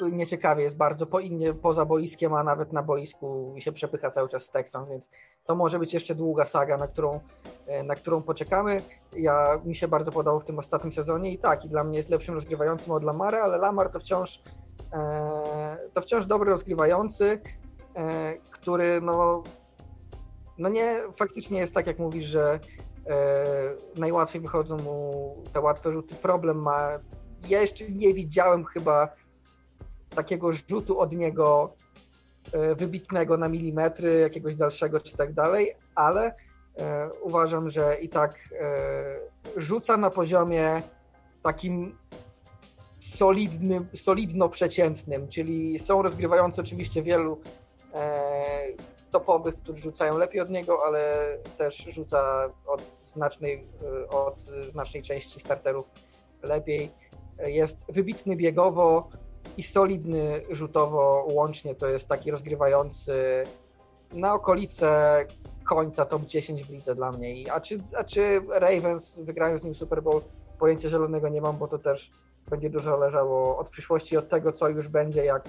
nieciekawie 0.00 0.62
jest 0.62 0.76
bardzo 0.76 1.06
po 1.06 1.20
innie, 1.20 1.54
poza 1.54 1.84
boiskiem, 1.84 2.34
a 2.34 2.44
nawet 2.44 2.72
na 2.72 2.82
boisku 2.82 3.54
się 3.58 3.72
przepycha 3.72 4.10
cały 4.10 4.28
czas 4.28 4.44
z 4.44 4.50
Texans, 4.50 4.88
więc 4.88 5.10
to 5.44 5.54
może 5.54 5.78
być 5.78 5.94
jeszcze 5.94 6.14
długa 6.14 6.44
saga, 6.44 6.76
na 6.76 6.88
którą, 6.88 7.20
e, 7.66 7.82
na 7.82 7.94
którą 7.94 8.22
poczekamy. 8.22 8.82
Ja, 9.16 9.60
mi 9.64 9.76
się 9.76 9.88
bardzo 9.88 10.12
podobał 10.12 10.40
w 10.40 10.44
tym 10.44 10.58
ostatnim 10.58 10.92
sezonie 10.92 11.32
i 11.32 11.38
tak, 11.38 11.64
i 11.64 11.68
dla 11.68 11.84
mnie 11.84 11.96
jest 11.96 12.10
lepszym 12.10 12.34
rozgrywającym 12.34 12.92
od 12.92 13.04
Lamara, 13.04 13.42
ale 13.42 13.56
Lamar 13.58 13.90
to 13.90 14.00
wciąż 14.00 14.42
e, 14.92 15.78
to 15.94 16.00
wciąż 16.00 16.26
dobry 16.26 16.50
rozgrywający, 16.50 17.40
e, 17.96 18.34
który 18.38 19.00
no, 19.00 19.42
no 20.58 20.68
nie, 20.68 21.02
faktycznie 21.16 21.58
jest 21.58 21.74
tak 21.74 21.86
jak 21.86 21.98
mówisz, 21.98 22.24
że 22.24 22.58
najłatwiej 23.96 24.42
wychodzą 24.42 24.76
mu 24.76 25.36
te 25.52 25.60
łatwe 25.60 25.92
rzuty. 25.92 26.14
Problem 26.14 26.62
ma, 26.62 26.88
ja 27.48 27.60
jeszcze 27.60 27.84
nie 27.90 28.14
widziałem 28.14 28.64
chyba 28.64 29.08
takiego 30.14 30.52
rzutu 30.52 31.00
od 31.00 31.12
niego 31.12 31.74
wybitnego 32.76 33.36
na 33.36 33.48
milimetry, 33.48 34.20
jakiegoś 34.20 34.54
dalszego 34.54 35.00
czy 35.00 35.16
tak 35.16 35.32
dalej, 35.32 35.76
ale 35.94 36.34
uważam, 37.22 37.70
że 37.70 37.96
i 38.00 38.08
tak 38.08 38.38
rzuca 39.56 39.96
na 39.96 40.10
poziomie 40.10 40.82
takim 41.42 41.96
solidnym, 43.00 43.86
solidno-przeciętnym, 43.94 45.28
czyli 45.28 45.78
są 45.78 46.02
rozgrywający 46.02 46.60
oczywiście 46.60 47.02
wielu 47.02 47.40
e, 47.94 48.66
topowych, 49.10 49.54
którzy 49.54 49.82
rzucają 49.82 50.18
lepiej 50.18 50.40
od 50.40 50.50
niego, 50.50 50.78
ale 50.86 51.14
też 51.58 51.76
rzuca 51.88 52.50
od 52.66 52.92
znacznej, 52.92 53.66
e, 54.04 54.08
od 54.08 54.40
znacznej 54.72 55.02
części 55.02 55.40
starterów 55.40 55.90
lepiej. 56.42 56.90
Jest 57.38 57.76
wybitny 57.88 58.36
biegowo 58.36 59.08
i 59.56 59.62
solidny 59.62 60.42
rzutowo 60.50 61.26
łącznie. 61.30 61.74
To 61.74 61.88
jest 61.88 62.08
taki 62.08 62.30
rozgrywający 62.30 63.44
na 64.12 64.34
okolice 64.34 65.26
końca 65.64 66.04
top 66.04 66.26
10 66.26 66.64
w 66.64 66.70
lidze 66.70 66.94
dla 66.94 67.10
mnie. 67.10 67.52
A 67.52 67.60
czy, 67.60 67.78
a 67.96 68.04
czy 68.04 68.40
Ravens 68.48 69.20
wygrają 69.20 69.58
z 69.58 69.64
nim 69.64 69.74
Super 69.74 70.02
Bowl? 70.02 70.22
Pojęcia 70.58 70.88
zielonego 70.88 71.28
nie 71.28 71.40
mam, 71.40 71.58
bo 71.58 71.68
to 71.68 71.78
też 71.78 72.10
będzie 72.50 72.70
dużo 72.70 72.90
zależało 72.90 73.58
od 73.58 73.68
przyszłości, 73.68 74.16
od 74.16 74.28
tego, 74.28 74.52
co 74.52 74.68
już 74.68 74.88
będzie, 74.88 75.24
jak, 75.24 75.48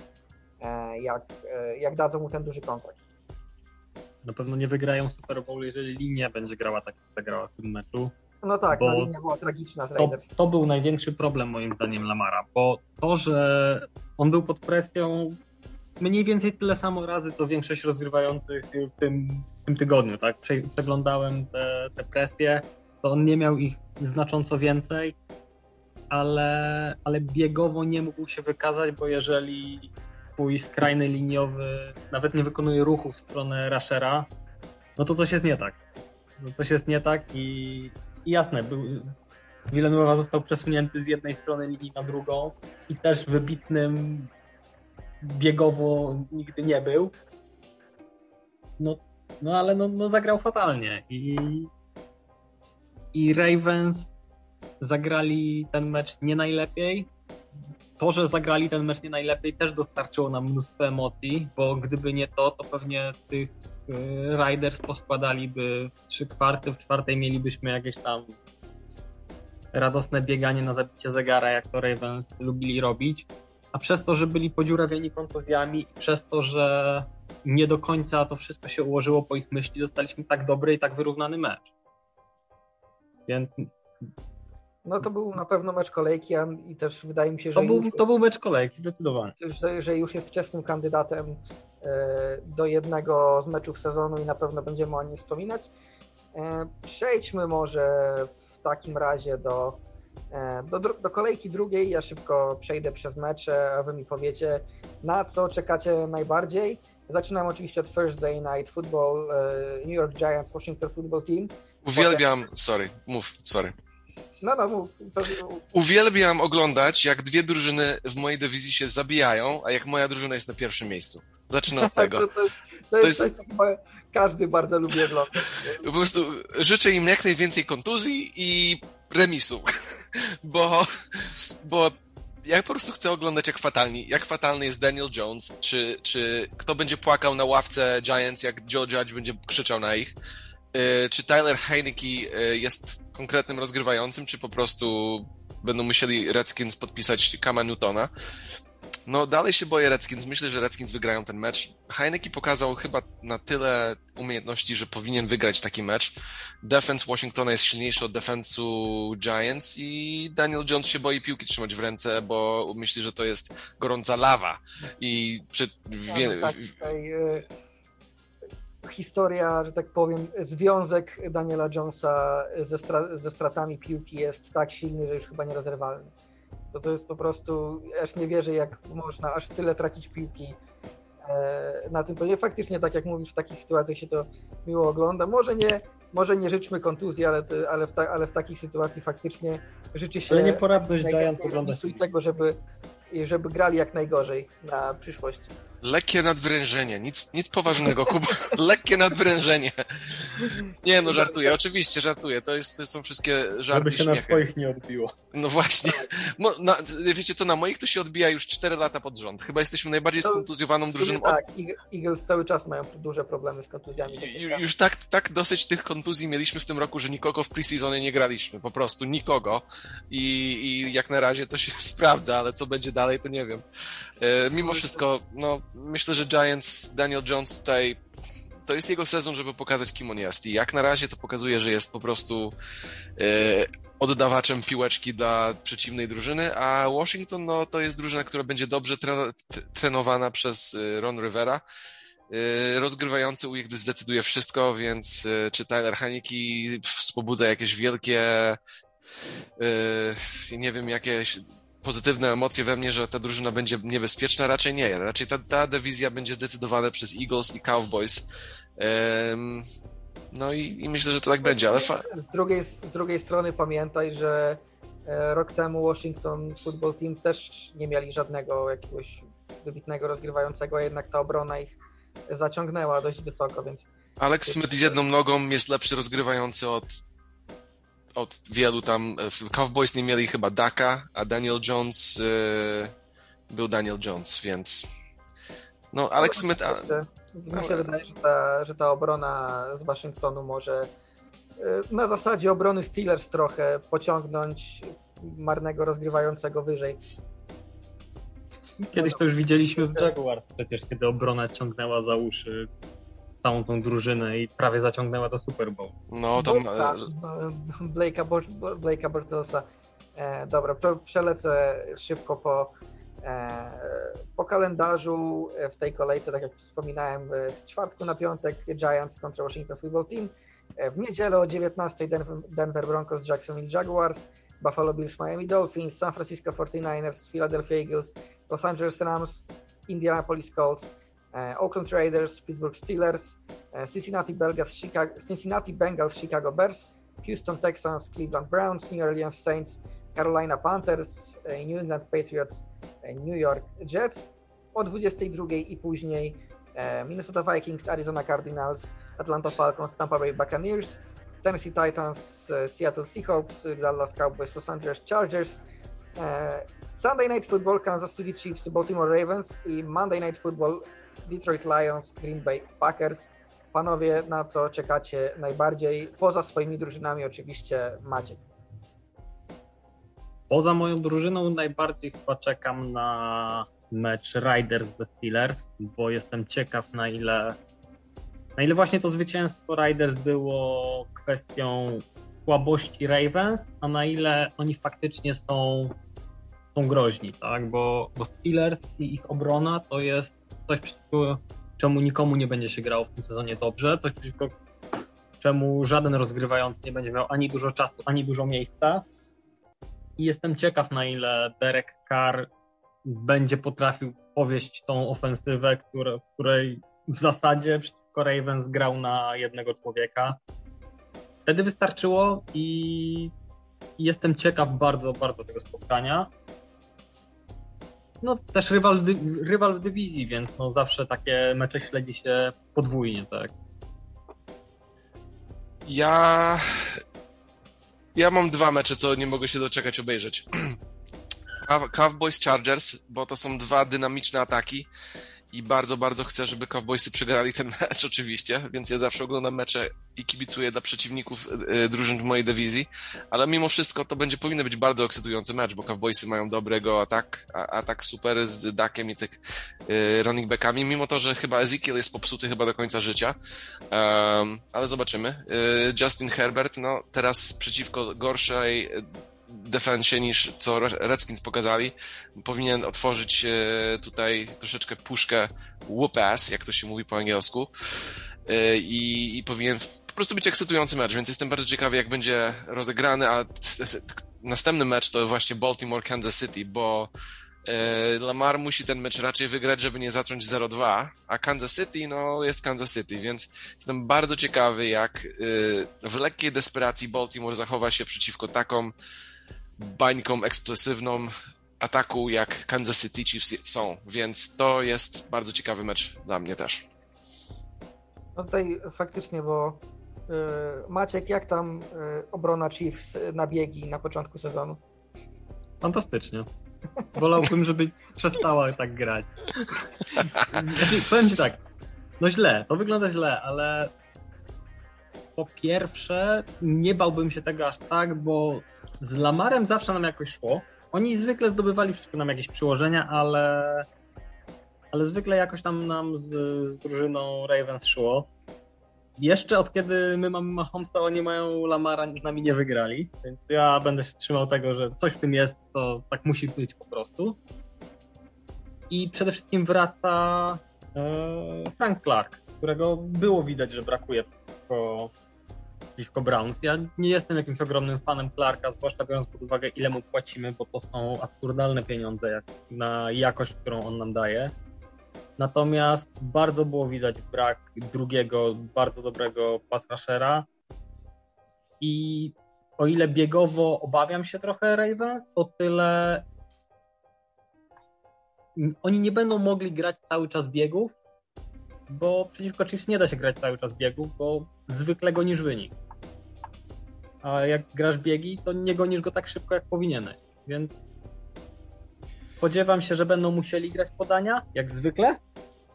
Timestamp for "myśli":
79.51-79.81, 162.75-163.01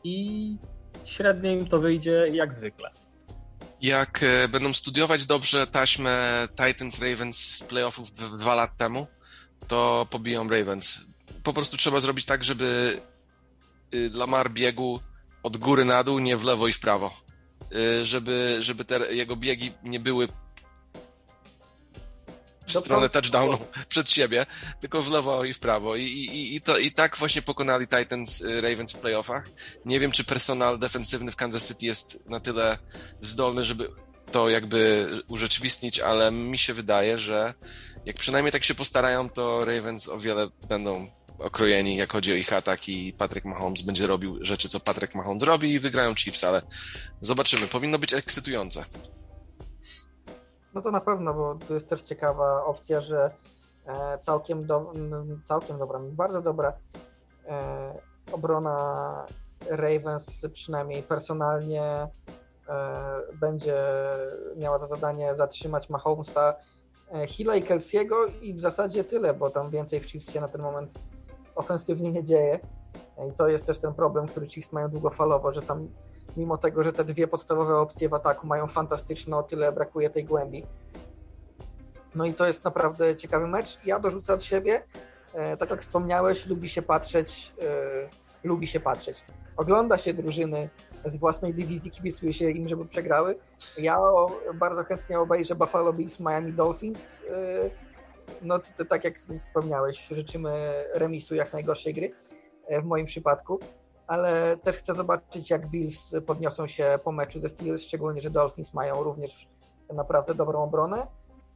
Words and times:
i 0.05 0.57
średnio 1.05 1.51
im 1.51 1.67
to 1.67 1.81
wyjdzie 1.81 2.27
jak 2.33 2.55
zwykle. 2.55 2.91
Jak 3.83 4.23
e, 4.23 4.49
będą 4.49 4.73
studiować 4.73 5.27
dobrze 5.27 5.67
taśmę 5.67 6.49
Titans 6.51 7.03
Ravens 7.03 7.39
z 7.39 7.63
playoffów 7.63 8.13
dwa 8.13 8.55
lat 8.55 8.77
temu, 8.77 9.07
to 9.69 10.07
pobiją 10.11 10.49
Ravens. 10.49 11.01
Po 11.43 11.53
prostu 11.53 11.77
trzeba 11.77 12.01
zrobić 12.01 12.25
tak, 12.25 12.45
żeby 12.45 13.01
y, 13.95 14.11
Lamar 14.15 14.51
biegł 14.51 15.01
od 15.43 15.57
góry 15.57 15.85
na 15.85 16.05
dół, 16.05 16.19
nie 16.19 16.37
w 16.37 16.45
lewo 16.45 16.69
i 16.69 16.73
w 16.73 16.81
prawo. 16.81 17.13
Y, 17.73 18.05
żeby, 18.05 18.57
żeby 18.61 18.85
te 18.85 19.15
jego 19.15 19.37
biegi 19.37 19.73
nie 19.83 20.01
były 20.01 20.29
w 22.67 22.79
stronę 22.79 23.09
touchdownu 23.09 23.59
przed 23.89 24.11
siebie, 24.11 24.47
tylko 24.81 25.03
w 25.03 25.11
lewo 25.11 25.45
i 25.45 25.55
w 25.55 25.59
prawo. 25.59 25.97
I, 25.97 26.05
i, 26.05 26.57
i, 26.57 26.61
to, 26.61 26.79
I 26.79 26.93
tak 26.93 27.17
właśnie 27.17 27.43
pokonali 27.43 27.87
Titans 27.89 28.41
y, 28.41 28.61
Ravens 28.61 28.93
w 28.93 28.99
playoffach. 28.99 29.51
Nie 29.85 30.01
wiem, 30.01 30.13
czy 30.13 30.25
personal 30.25 30.79
defensywny 30.79 31.33
w 31.33 31.37
Kansas 31.37 31.69
City 31.69 31.87
jest 31.87 32.27
na 32.27 32.41
tyle 32.41 32.79
zdolny, 33.21 33.65
żeby 33.65 33.91
to 34.33 34.49
jakby 34.49 35.09
urzeczywistnić, 35.29 36.01
ale 36.01 36.33
mi 36.33 36.59
się 36.59 36.75
wydaje, 36.75 37.19
że 37.19 37.55
jak 38.07 38.17
przynajmniej 38.17 38.53
tak 38.53 38.65
się 38.65 38.75
postarają, 38.75 39.31
to 39.31 39.65
Ravens 39.65 40.09
o 40.09 40.19
wiele 40.19 40.49
będą 40.69 41.11
okrojeni, 41.41 41.97
jak 41.97 42.13
chodzi 42.13 42.33
o 42.33 42.35
ich 42.35 42.53
atak 42.53 42.89
i 42.89 43.13
Patrick 43.13 43.47
Mahomes 43.47 43.83
będzie 43.83 44.07
robił 44.07 44.39
rzeczy, 44.41 44.69
co 44.69 44.81
Patrick 44.81 45.15
Mahomes 45.15 45.43
robi 45.43 45.73
i 45.73 45.81
wygrają 45.81 46.15
Chiefs, 46.15 46.45
ale 46.45 46.63
zobaczymy. 47.21 47.67
Powinno 47.67 47.99
być 47.99 48.15
ekscytujące. 48.15 48.85
No 50.75 50.83
to 50.83 50.91
na 50.91 51.01
pewno, 51.01 51.35
bo 51.35 51.55
to 51.55 51.75
jest 51.75 51.89
też 51.89 52.03
ciekawa 52.03 52.65
opcja, 52.65 53.01
że 53.01 53.31
e, 53.87 54.19
całkiem, 54.19 54.67
do, 54.67 54.93
całkiem 55.45 55.79
dobra, 55.79 56.01
bardzo 56.01 56.43
dobra 56.43 56.73
e, 57.47 57.99
obrona 58.33 59.27
Ravens 59.69 60.47
przynajmniej 60.53 61.03
personalnie 61.03 61.83
e, 61.83 62.09
będzie 63.41 63.77
miała 64.57 64.79
za 64.79 64.87
zadanie 64.87 65.35
zatrzymać 65.35 65.91
Mahomesa, 65.91 66.55
Hilla 67.29 67.57
i 67.57 67.63
Kelsiego 67.63 68.27
i 68.43 68.55
w 68.55 68.61
zasadzie 68.61 69.05
tyle, 69.05 69.35
bo 69.35 69.51
tam 69.51 69.71
więcej 69.71 70.01
w 70.01 70.07
Chiefs 70.07 70.33
się 70.33 70.41
na 70.41 70.49
ten 70.49 70.63
moment 70.63 70.99
ofensywnie 71.61 72.13
nie 72.13 72.25
dzieje. 72.25 72.61
I 73.29 73.33
to 73.33 73.49
jest 73.49 73.67
też 73.67 73.79
ten 73.79 73.95
problem, 73.95 74.29
który 74.29 74.49
Chiefs 74.49 74.73
mają 74.73 74.89
długofalowo, 74.89 75.53
że 75.53 75.63
tam 75.63 75.89
mimo 76.37 76.59
tego, 76.59 76.85
że 76.85 76.93
te 76.93 77.05
dwie 77.05 77.29
podstawowe 77.29 77.77
opcje 77.77 78.09
w 78.09 78.15
ataku 78.15 78.47
mają 78.47 78.67
fantastyczne, 78.67 79.37
o 79.37 79.43
tyle 79.43 79.73
brakuje 79.73 80.11
tej 80.11 80.25
głębi. 80.25 80.67
No 82.15 82.25
i 82.25 82.35
to 82.35 82.47
jest 82.47 82.65
naprawdę 82.65 83.17
ciekawy 83.17 83.47
mecz. 83.47 83.79
Ja 83.85 84.01
dorzucę 84.01 84.35
od 84.35 84.43
siebie, 84.43 84.83
e, 85.35 85.57
tak 85.57 85.71
jak 85.71 85.83
wspomniałeś, 85.83 86.47
lubi 86.47 86.69
się 86.69 86.83
patrzeć, 86.83 87.53
e, 87.63 88.09
lubi 88.45 88.67
się 88.67 88.81
patrzeć. 88.81 89.25
Ogląda 89.57 89.99
się 89.99 90.15
drużyny 90.15 90.69
z 91.05 91.17
własnej 91.17 91.55
dywizji, 91.55 91.91
kibicuje 91.91 92.33
się 92.33 92.51
im, 92.51 92.69
żeby 92.69 92.87
przegrały. 92.87 93.39
Ja 93.79 93.99
bardzo 94.55 94.85
chętnie 94.85 95.21
obejrzę 95.21 95.55
Buffalo 95.55 95.93
Bills, 95.93 96.21
Miami 96.21 96.53
Dolphins. 96.53 97.23
E, 98.31 98.35
no 98.43 98.59
to, 98.59 98.85
tak 98.85 99.05
jak 99.05 99.19
wspomniałeś, 99.19 100.09
życzymy 100.11 100.85
remisu 100.95 101.35
jak 101.35 101.53
najgorszej 101.53 101.95
gry 101.95 102.13
w 102.83 102.85
moim 102.85 103.07
przypadku 103.07 103.61
ale 104.11 104.57
też 104.57 104.77
chcę 104.77 104.95
zobaczyć, 104.95 105.51
jak 105.51 105.67
Bills 105.67 106.15
podniosą 106.27 106.67
się 106.67 106.99
po 107.05 107.13
meczu 107.13 107.41
ze 107.41 107.49
Steelers, 107.49 107.83
szczególnie, 107.83 108.23
że 108.23 108.31
Dolphins 108.31 108.75
mają 108.75 109.03
również 109.03 109.49
naprawdę 109.93 110.35
dobrą 110.35 110.63
obronę. 110.63 111.07